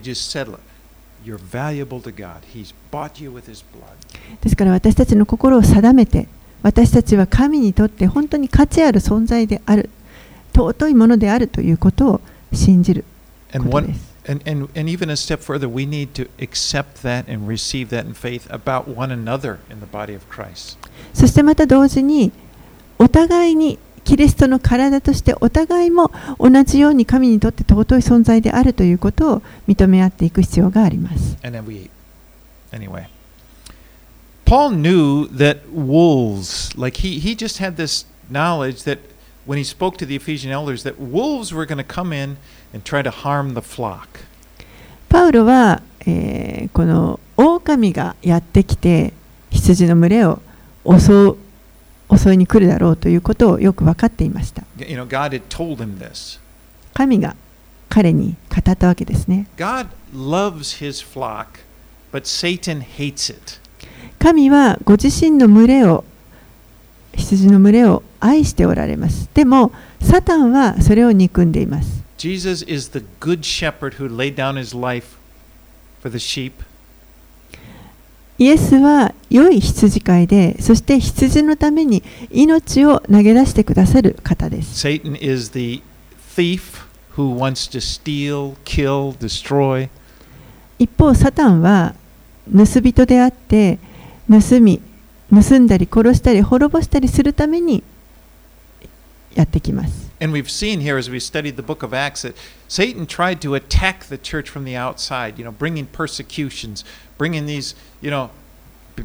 [4.40, 6.28] ですから私たちの心を定めて
[6.62, 9.90] 私たちは神にとって本当に価値ある存在である。
[10.54, 12.20] 尊いものであるということを
[12.54, 13.04] 信じる
[13.52, 18.05] ことです and, and, and even a step further, we need to accept that and receive that
[18.05, 20.77] in faith about one another in the body of Christ.
[21.13, 22.31] そしてまた同時に
[22.97, 31.37] お互いにキリストの体としてお互いも同じように神にとって尊い存在であるということを認め合っていく必要があります。
[31.43, 31.89] And then we
[32.71, 33.07] anyway.
[34.45, 38.99] Paul knew that wolves, like he, he just had this knowledge that
[39.45, 42.37] when he spoke to the Ephesian elders, that wolves were going to come in
[42.72, 44.08] And try to harm the flock.
[45.08, 49.12] パウロは、えーこの狼がやってきて
[49.50, 50.40] 羊の群れを
[50.84, 51.36] 襲う
[52.16, 54.64] 襲いに来るだろうということをよく分かっていました。
[54.78, 56.38] You know.
[56.92, 57.36] 神が
[57.88, 59.46] 彼に語ったわけですね。
[59.56, 61.46] God loves his flock,
[62.12, 63.60] but Satan hates it.
[64.18, 66.04] 神はご自身の群れを
[67.14, 69.28] 羊の群れを愛しておられます。
[69.34, 71.99] でもサタンはそれを憎んでいます。
[78.36, 84.80] イエスは良い羊飼いで、そして羊のために命を投げ出してくださる方です。
[90.78, 91.94] 一方サタンは
[92.54, 93.78] 盗人であって、
[94.28, 94.82] 盗み、
[95.30, 97.82] 盗んだり殺したり滅ぼしたりするために
[99.35, 100.11] やってきます。
[100.19, 102.35] And we've seen here as we studied the book of Acts that
[102.69, 106.85] Satan tried to attack the church from the outside, you know, bringing persecutions,
[107.17, 108.29] bringing these, you know,
[108.95, 109.03] b-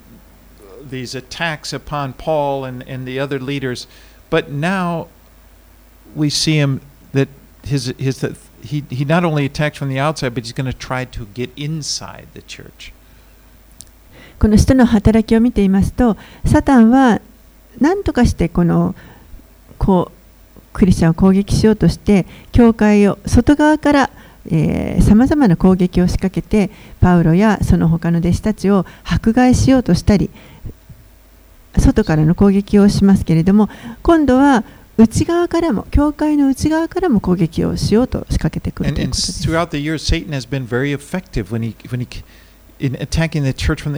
[0.89, 3.89] these attacks upon Paul and, and the other leaders.
[4.31, 5.09] But now
[6.15, 6.81] we see him
[7.13, 7.29] that
[7.65, 10.79] his, his, that he, he not only attacks from the outside, but he's going to
[10.79, 12.93] try to get inside the church.
[14.39, 16.17] この人の働きを見ていますと、
[16.47, 17.21] サタンは
[17.79, 18.95] 何とかしてこの
[19.77, 20.14] こう
[20.76, 24.10] クリスチャンを攻撃しようとして教会を外側から
[25.02, 26.70] さまざな攻撃を仕掛けて
[27.00, 30.30] パウロやその他の弟子たちを迫害しようとしたり
[31.78, 33.70] 外からの攻撃をしますけれども
[34.04, 34.64] 今度は
[34.98, 39.50] 内側からも教会の内側からも攻撃をしようと仕掛けてくるということです。
[42.78, 43.94] In attacking the church from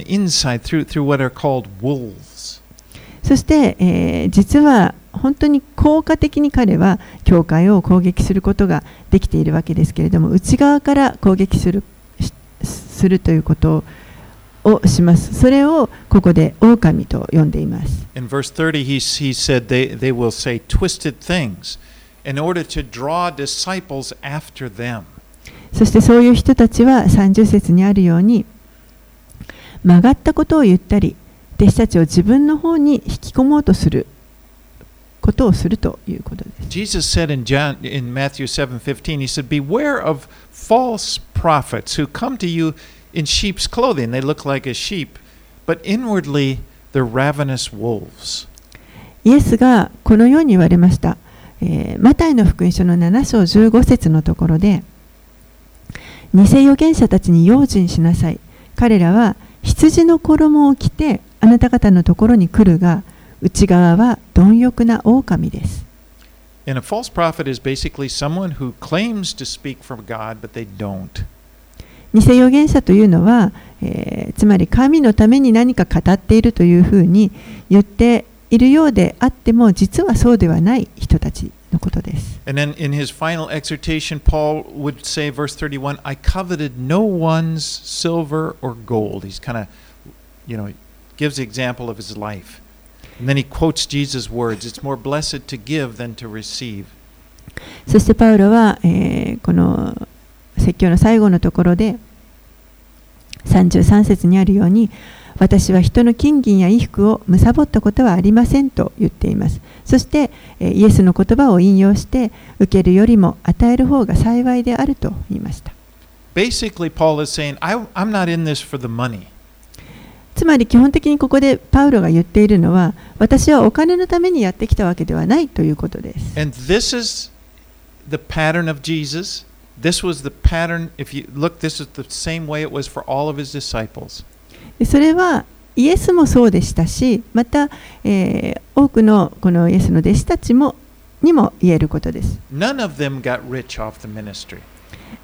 [3.24, 11.84] そして、え、実は本当に効果的に彼は教会を攻撃することができているわけですけれども内側から攻撃する
[12.20, 13.84] しするということ
[14.64, 15.34] をします。
[15.34, 18.08] それをここで狼と呼んでいます。
[18.16, 21.80] In verse 30, he, he said they, they will say twisted things
[22.26, 25.04] in order to draw disciples after them.
[25.72, 28.46] そしてそういう人たちは30節にあるように
[29.84, 31.16] 曲がったことを言ったり
[31.56, 34.06] 弟子たちを自分の方に引き込もうとする
[35.28, 42.38] ことをするということです Jesus said in, John, in Matthew 7:15, he said, Beware of false prophets who come
[42.38, 42.74] to you
[43.14, 44.12] in sheep's clothing.
[44.12, 45.20] They look like a sheep,
[45.66, 46.60] but inwardly
[46.94, 48.48] they're ravenous wolves.
[49.26, 51.18] イエスがこのように言われました。
[51.62, 54.84] えーマタイの福音書の7章15節のところで、
[56.34, 58.40] 偽預言者たちに用心しなさい。
[58.78, 63.04] 彼らは羊の衣を着てあなた方のところに来るが、
[63.42, 65.86] 内側は貪欲な狼です。
[66.68, 71.26] And a false prophet is basically someone who claims to speak from God, but they don't.
[72.14, 77.32] 偽預言者というのは、えーつまり神のために何か語っているというふうに
[77.70, 82.40] 言っているようであっても、実はそうではない人たちのことです。
[82.46, 88.56] And then in his final exhortation, Paul would say, verse 31, I coveted no one's silver
[88.62, 89.24] or gold.
[89.24, 89.68] He's kind of,
[90.46, 90.74] you know,
[91.18, 92.62] gives the example of his life.
[93.20, 96.86] And then he quotes Jesus' words It's more blessed to give than to receive.
[97.88, 99.96] そしてパウロは、えーこの
[100.58, 101.98] 説教の最後のところで
[103.46, 104.90] 33節にあるように
[105.40, 115.72] 私は人の金銀や衣服を貪ったことはありませんと言っていますそして、えーイエスの言葉を引用して受けるよりも与える方が幸いであると言いました
[116.34, 119.28] Basically, Paul is saying, I, I'm not in this for the money.
[120.38, 126.40] つまり基本的にここでパウロが言っているのは私はお金のためにやってきたわけではないということです。
[126.40, 127.32] And this is
[128.08, 129.46] the pattern of Jesus.
[129.82, 130.92] This was the pattern.
[130.98, 134.24] If you look, this is the same way it was for all of his disciples.
[134.78, 137.70] でそれはイエスもそうでしたしまた、
[138.04, 140.76] えー多くのこのイエスの弟子たちも
[141.24, 142.40] にも言えることです。
[142.54, 144.60] None of them got rich off the ministry.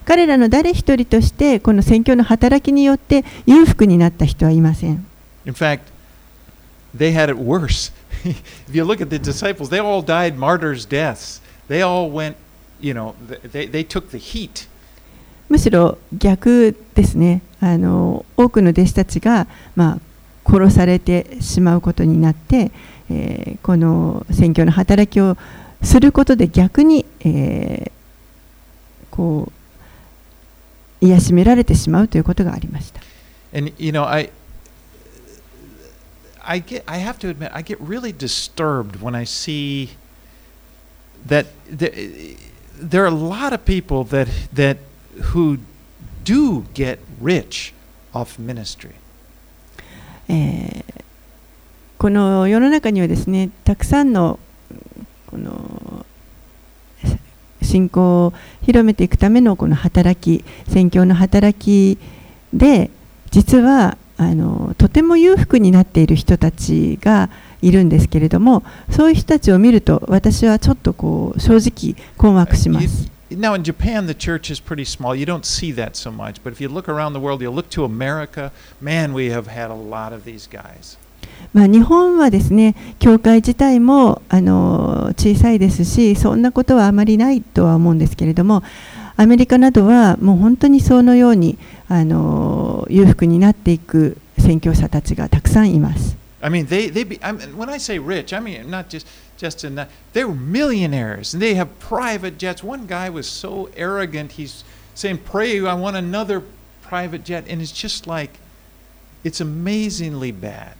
[0.04, 5.06] 彼らの誰一人としてこの宣教の働きによって裕福になった人はいません。
[5.46, 5.80] In fact,
[6.96, 7.92] they had it worse.
[8.24, 11.42] if you look at the disciples, they all died martyrs' deaths.
[11.68, 12.36] They all went,
[12.80, 13.16] you know,
[13.52, 14.68] they, they took the heat.
[15.50, 19.46] むしろ逆ですねあの多くの弟子たちが、
[19.76, 20.00] ま
[20.46, 22.72] あ、殺されてしまうことになって、
[23.10, 25.38] えーこの宣教の働きを
[25.82, 27.92] することで逆に、えー
[29.12, 29.63] こう
[31.04, 33.02] 癒しめられてしまうということがありました。
[33.56, 34.32] And you know, I
[36.42, 39.90] I get I have to admit I get really disturbed when I see
[41.28, 42.38] that the,
[42.80, 44.78] there are a lot of people that that
[45.34, 45.60] who
[46.24, 47.74] do get rich
[48.14, 48.96] off ministry.
[50.30, 51.04] えー
[52.04, 54.38] この世の中にはですねたくさんの
[55.28, 56.06] この
[57.64, 61.98] 信仰を広めていくためのこの働き宣教の働き
[62.54, 62.90] で
[63.32, 67.30] 実はあのとても裕福になっている人たちが
[67.62, 73.12] いるんですけれどもそういう人たちを見ると私はちょっとこう正直困惑します。
[73.32, 75.16] Now in Japan the church is pretty small.
[75.16, 77.70] You don't see that so much, but if you look around the world, you look
[77.72, 80.98] to America, man, we have had a lot of these guys.
[81.52, 88.64] まあ、日本はですね教会自体もあの小さいですしそんなことはあまりないとは思うんですけれども
[89.16, 96.18] アメリカなどはもう本当にそのようにあの裕福になっていく宣教者たちがたくさんいます。
[96.42, 97.20] I mean, they they be.
[97.22, 100.36] I mean, when I say rich, I mean not just just in that they were
[100.36, 102.62] millionaires and they have private jets.
[102.62, 104.34] One guy was so arrogant.
[104.34, 106.44] He's saying, "Pray, I want another
[106.82, 108.40] private jet," and it's just like
[109.24, 110.76] it's amazingly bad.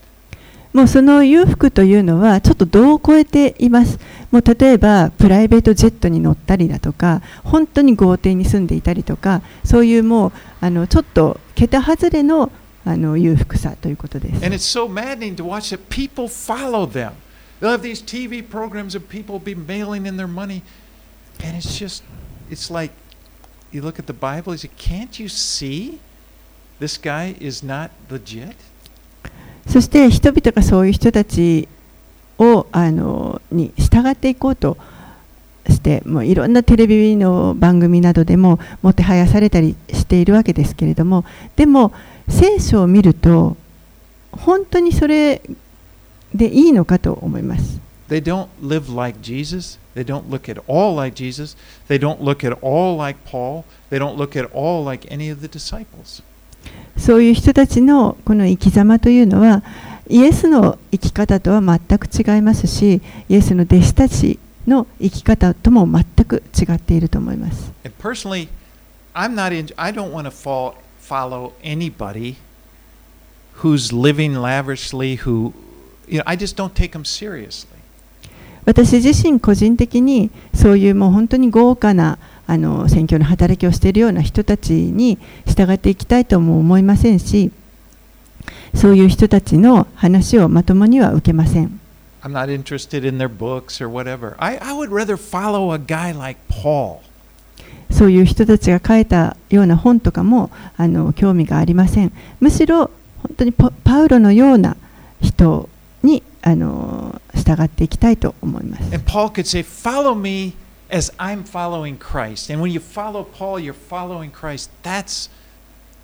[0.74, 4.00] もうその裕福というのはちょっと度を超えています。
[4.32, 12.50] もう例えばプライベートジェットに乗ったりだとか本当に豪邸に住んでいたりとかそういうもうあのちょっと桁外れの
[12.84, 14.44] あの裕福さということです。
[14.44, 17.12] And it's so maddening to watch that people follow them.
[17.60, 20.62] They'll have these TV programs of people be mailing in their money,
[21.40, 22.02] and it's just
[22.50, 22.92] it's like
[23.70, 24.52] you look at the Bible.
[24.52, 26.00] You say, "Can't you see
[26.80, 28.56] this guy is not legit?"
[29.66, 31.68] そして人々がそういう人たち
[32.38, 34.76] をあのに従っていこうと
[35.68, 41.24] してもういろんなテレビの番組などでももてはやされたりしているわけですけれども
[41.56, 41.92] でも
[42.28, 43.56] 聖書を見ると
[44.32, 45.40] 本当にそれ
[46.34, 47.80] でいいのかと思います。
[48.08, 49.78] They don't live like Jesus.
[49.94, 51.56] They don't look at all like Jesus.
[51.88, 53.64] They don't look at all like Paul.
[53.90, 56.22] They don't look at all like any of the disciples.
[56.96, 59.62] そういう人たちのこの生き様というのは、
[60.08, 67.72] イエスの生き方とは全く違いますし、イエスの弟子たちの生き方とも全く違っていると思います。
[78.64, 87.50] 私自身個人的にそういうもう本当に豪華なあの選挙の働きをしているような人たちに従っていきたいとも思いませんし
[88.74, 91.80] そういう人たちの話をまともには受けません
[92.22, 94.34] I'm not interested in their books or whatever.
[94.38, 97.00] I, I would rather follow a guy like Paul.
[97.90, 102.90] そういう人たちが書いたような本とかもあの興味がありませんむしろ
[103.22, 104.76] 本当にパパウロのような
[105.20, 105.68] 人
[106.02, 110.54] にあの従っていきたいと思います And Paul could say, Follow me
[110.94, 112.50] as I'm following Christ.
[112.50, 114.70] And when you follow Paul, you're following Christ.
[114.82, 115.28] That's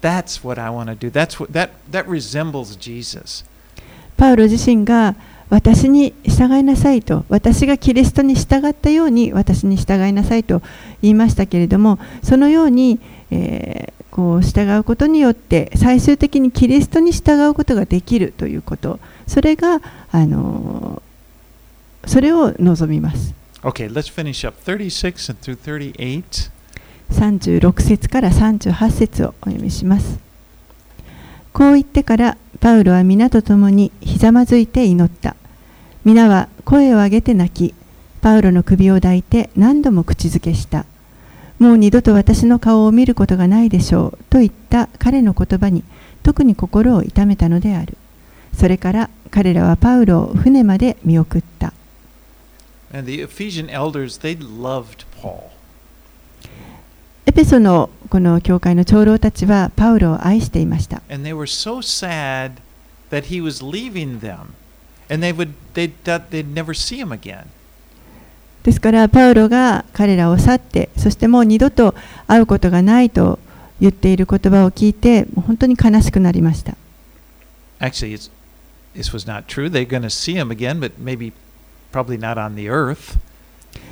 [0.00, 1.10] that's what I want to do.
[1.10, 3.44] That's what that that resembles Jesus.
[4.16, 5.14] パウロ自身が
[5.48, 10.60] 私に従いなさいと私がキリストに従ったように私に従いなさいと
[11.00, 19.80] 言いましたけれどもそのように、えーこう従うことによって最終的にキリストに従うことができるということそれが、
[20.10, 21.00] あの
[22.06, 26.50] それを望みます Okay, let's finish up 36 and through 38.
[27.10, 30.18] 36節から38節をお読みします
[31.52, 35.36] こう言ってからパウロは皆と共にひざまずいて祈った
[36.04, 37.74] 皆は声を上げて泣き
[38.22, 40.86] パウロの首を抱いて何度も口づけした
[41.58, 45.84] もう二度と私の顔を見ることがないでしょうと言った彼の言葉に
[46.22, 47.98] 特に心を痛めたのである
[48.54, 51.74] それから彼らはパウロを船まで見送った
[57.24, 61.00] エペソのこの教会の長老たちはパウロを愛していました。
[68.64, 71.94] ですから、パウロが彼らを去って、そしてもう二度と
[72.26, 73.38] 会うことがないと
[73.80, 76.76] 言っている言葉を聞いて、本当に悲しくなりました。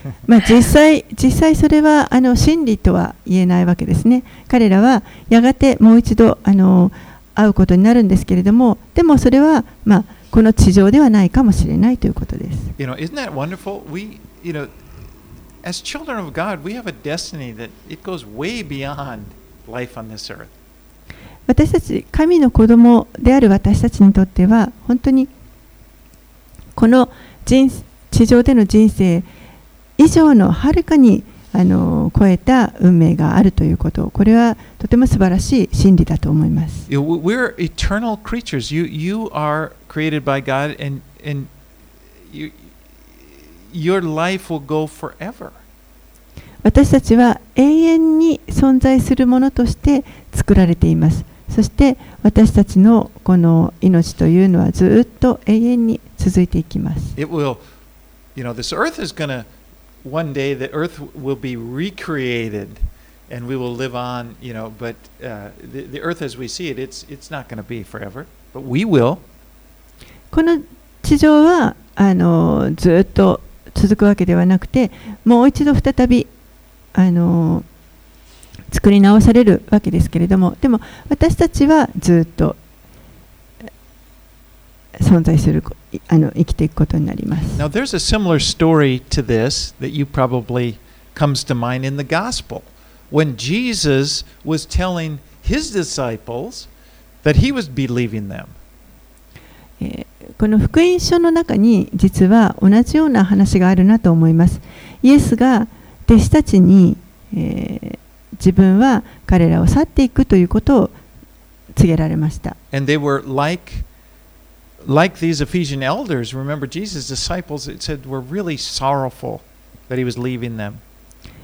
[0.27, 4.23] まあ実,際実際それはあの真理とは言えないわけですね。
[4.49, 6.93] 彼らはやがてもう一度あの
[7.35, 12.73] 会うことになるんですけれども、でもそれはまあこの地上ではないかもしれないということです。
[21.47, 25.29] 私たち神の子供である私たちにとっては本当に
[26.75, 27.09] この
[28.11, 29.23] 地上での人生
[29.97, 36.93] 以上のはるかにあの超えた運命があるということこれはとても素晴らしい真理だと思います。
[46.63, 51.25] 私たちは永遠に存在するものとして作られています。
[51.49, 57.15] そして私たちのこの命というのはずっと永遠に続いていきます。
[70.31, 70.61] この
[71.03, 73.41] 地上はあのずっと
[73.75, 74.91] 続くわけではなくて、
[75.25, 76.27] もう一度再び
[76.93, 77.65] あの。
[78.73, 82.57] 作り直されるわけですけれどもでも私たちはずっと
[85.01, 85.63] 存在する
[86.09, 87.59] あの生きていくことになります。
[87.59, 90.77] Now, there's a similar story to this that you probably
[91.15, 92.63] comes to mind in the gospel.
[93.11, 96.69] When Jesus was telling his disciples
[97.23, 98.47] that he was believing them.
[99.81, 100.07] えー
[100.37, 104.61] この福音書の中に実は同じような話があるなと思います。
[105.03, 105.67] イエスが
[106.05, 106.97] 弟子たちに、
[107.35, 107.99] えー
[108.33, 110.91] 自分は彼らを去っていくということを
[111.75, 112.57] 告げられました。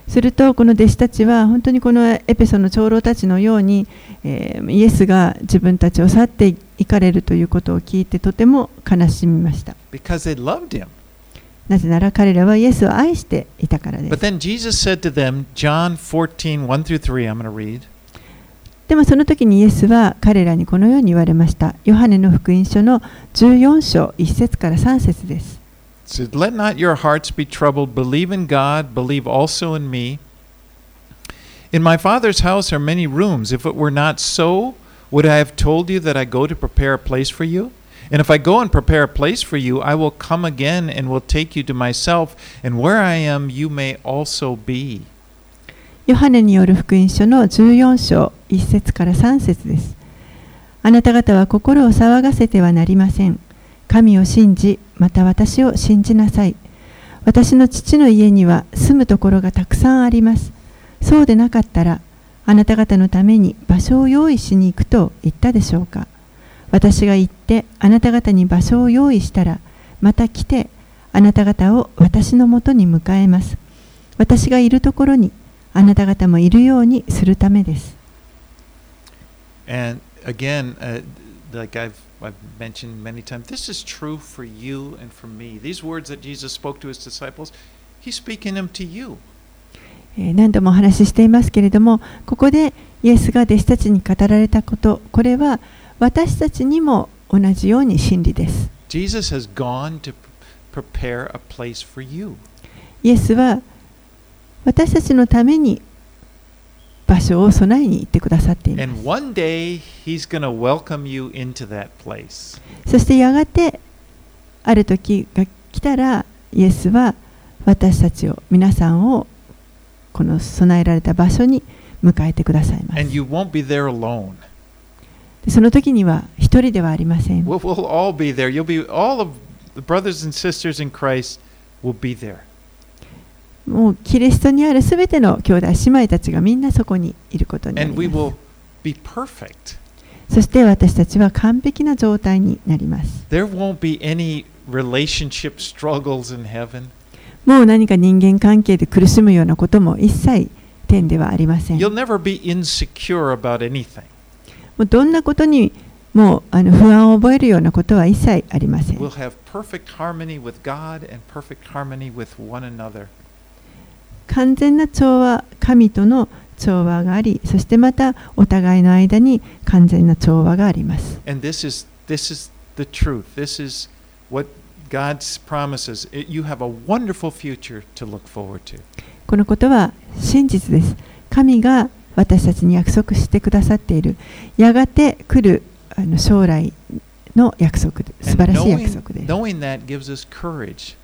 [0.07, 3.87] すると、この弟子たちは本当にこのエペソの長老たちのように、
[4.23, 9.75] イエスが自分たちを去っていかれるということを聞いてとても悲しみました。
[11.68, 14.22] なぜなら彼らはイエスを愛していたからで But す。
[14.26, 17.82] then Jesus said to them, John 14, 1 through 3, I'm going to read.
[18.88, 21.76] でもその時にイエスは彼らにこのように言われました。
[21.86, 23.02] ヨハネの福音書の
[23.36, 25.60] 14章1節から3節です。
[26.08, 27.94] It said, Let not your hearts be troubled.
[27.94, 30.18] Believe in God, believe also in me.
[31.72, 33.54] In my Father's house are many rooms.
[33.54, 34.74] If it were not so,
[35.12, 37.72] would I have told you that I go to prepare a place for you?
[38.11, 41.09] And if I go and prepare a place for you, I will come again and
[41.09, 45.03] will take you to myself, and where I am, you may also be.
[46.07, 49.97] ヨハネによる福音書の14章1節から3節です。
[50.83, 53.41] あなた方は心を騒がせてはなりません。
[53.89, 56.57] 神を信じ、また私を信じなさい。
[57.25, 60.53] 私の父の家には住むところがたくさんあります。
[61.01, 62.03] そうでなかったら、
[62.45, 66.07] あなた方のために場所を用意しに行くと言ったでしょうか。
[66.75, 69.61] 私が行ってあなた方に場所を用意したら、
[70.01, 70.69] また来て
[71.13, 73.57] あなた方を私のもとに迎えます。
[74.19, 75.31] 私がいるところに
[75.73, 77.97] あなた方もいるようにするためです。
[79.69, 81.05] And again, uh,
[81.53, 85.61] like I've, I've mentioned many times, this is true for you and for me.
[85.63, 87.53] These words that Jesus spoke to his disciples,
[88.05, 89.19] he's speaking them to you.
[90.19, 92.73] えー何度もお話ししていますけれども、ここで
[93.05, 95.61] イエスが弟子たちに語られたこと、これは
[96.05, 98.69] 私たちにも同じように真理です。
[98.91, 100.13] Jesus has gone to
[100.71, 102.37] prepare a place for you.
[103.03, 103.63] イエスは
[104.67, 105.81] 私たちのために
[107.07, 109.07] 場所を備えに行ってくださっていま And す。
[109.09, 112.61] one day he's going to welcome you into that place.
[112.87, 113.81] そしてやがて
[114.63, 117.15] ある時が来たらイエスは
[117.65, 119.27] 私たちを皆さんを
[120.13, 121.63] この備えられた場所に
[122.05, 123.11] 迎えてくださいます And。
[123.11, 124.35] you won't be there alone.
[125.49, 127.45] その時には一人ではありません。
[133.67, 137.97] もうキリストにあるすべての兄弟姉妹たちがみんなそこにいることにります。
[140.29, 143.27] そして私たちは完璧な状態になります。
[147.45, 150.51] もう何か人間関係で苦しむようなことも一切
[150.87, 151.79] 天ではありません。
[154.79, 155.73] うどんなことに
[156.15, 158.99] もうあの不安を覚えるようなことは一切ありません。
[158.99, 163.07] We'll have perfect harmony with God and perfect harmony with one another.
[164.29, 171.21] 完全な調和、神との調和があり、そしてまたお互いの間に完全な調和があります。
[171.27, 173.25] And this is this is the truth.
[173.37, 173.91] This is
[174.31, 174.49] what
[174.91, 176.09] God's promises.
[176.13, 178.81] You have a wonderful future to look forward to.
[179.27, 180.97] このことは真実です。
[181.29, 184.17] 神が私たちに約束してくださっている、
[184.57, 185.63] やがて来る
[185.97, 186.73] あの将来
[187.35, 189.27] の約束で、素晴らしい約束です。
[189.27, 190.97] knowing that gives us courage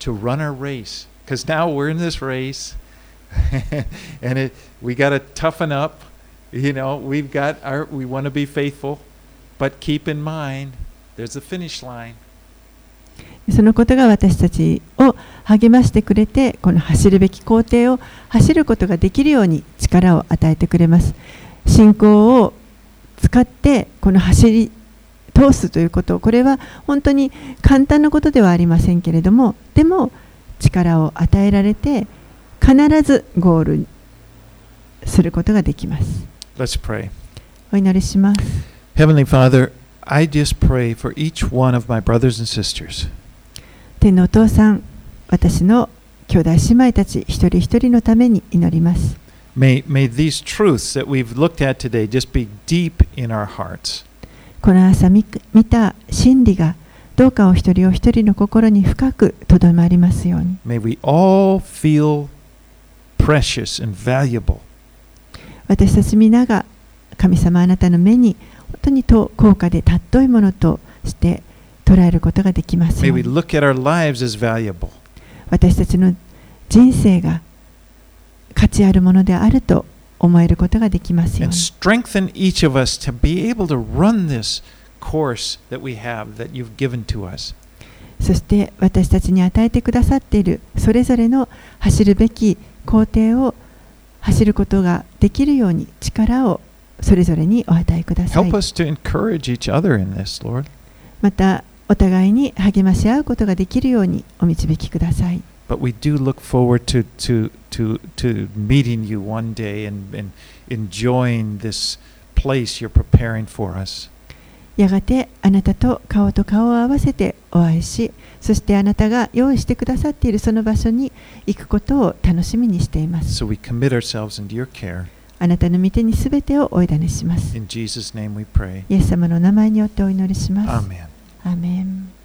[0.00, 1.06] to run our race.
[1.24, 2.76] Because now we're in this race,
[4.22, 6.02] and it, we got to toughen up.
[6.52, 9.00] You know, we've got our, we want to be faithful,
[9.58, 10.74] but keep in mind,
[11.16, 12.14] there's a finish line.
[13.50, 21.14] そのことが私たちを励ましてくれて、この走るべき工程を走ることができるように力を与えてくれます。
[21.66, 22.52] 信仰を
[23.18, 24.70] 使ってこの走り
[25.34, 27.30] 通すということ、これは本当に
[27.62, 30.10] 簡単なことではありませんけれども、でも
[30.58, 32.06] 力を与えられて、
[32.60, 33.86] 必ずゴール
[35.04, 36.26] することができます。
[36.58, 37.10] Let's pray.
[37.72, 38.40] お祈りします。
[38.96, 43.08] Heavenly Father, I just pray for each one of my brothers and sisters.
[44.00, 44.82] 天のお父さん、
[45.28, 45.88] 私の
[46.28, 49.16] 兄弟姉妹たち一人一人のために祈ります。
[54.60, 56.74] この朝見た真理が
[57.16, 60.58] どうかお一人お一人の心に深くとどまりますように。
[65.68, 66.64] 私たち皆が
[67.16, 68.36] 神様あなたの目に
[68.72, 71.42] 本当にと高価で尊いものとして
[71.86, 73.00] 捉えることができます。
[75.48, 76.14] 私たちの
[76.68, 77.40] 人生が
[78.54, 79.86] 価値あるものであると
[80.18, 81.48] 思えることができますよ。
[88.20, 93.54] そして私たちに与えてくださっているそれぞれの走るべき工程を
[94.20, 96.60] 走ることができるように力を
[97.00, 98.44] それぞれにお与えください。
[101.20, 105.40] また、お互いに励まし合うことができるようにお導きください。
[114.76, 121.12] やがてあなたと顔と顔を合わせてお会いし、そしてあなたが用意してくださっているその場所に
[121.46, 123.42] 行くことを楽しみにしています。
[123.42, 125.06] So、we commit ourselves into your care.
[125.38, 127.56] あなたの御手にすべてをお委ねします。
[127.56, 130.86] イエス様の名前によってお祈りします。
[130.86, 131.05] Amen.
[131.46, 132.15] アーメン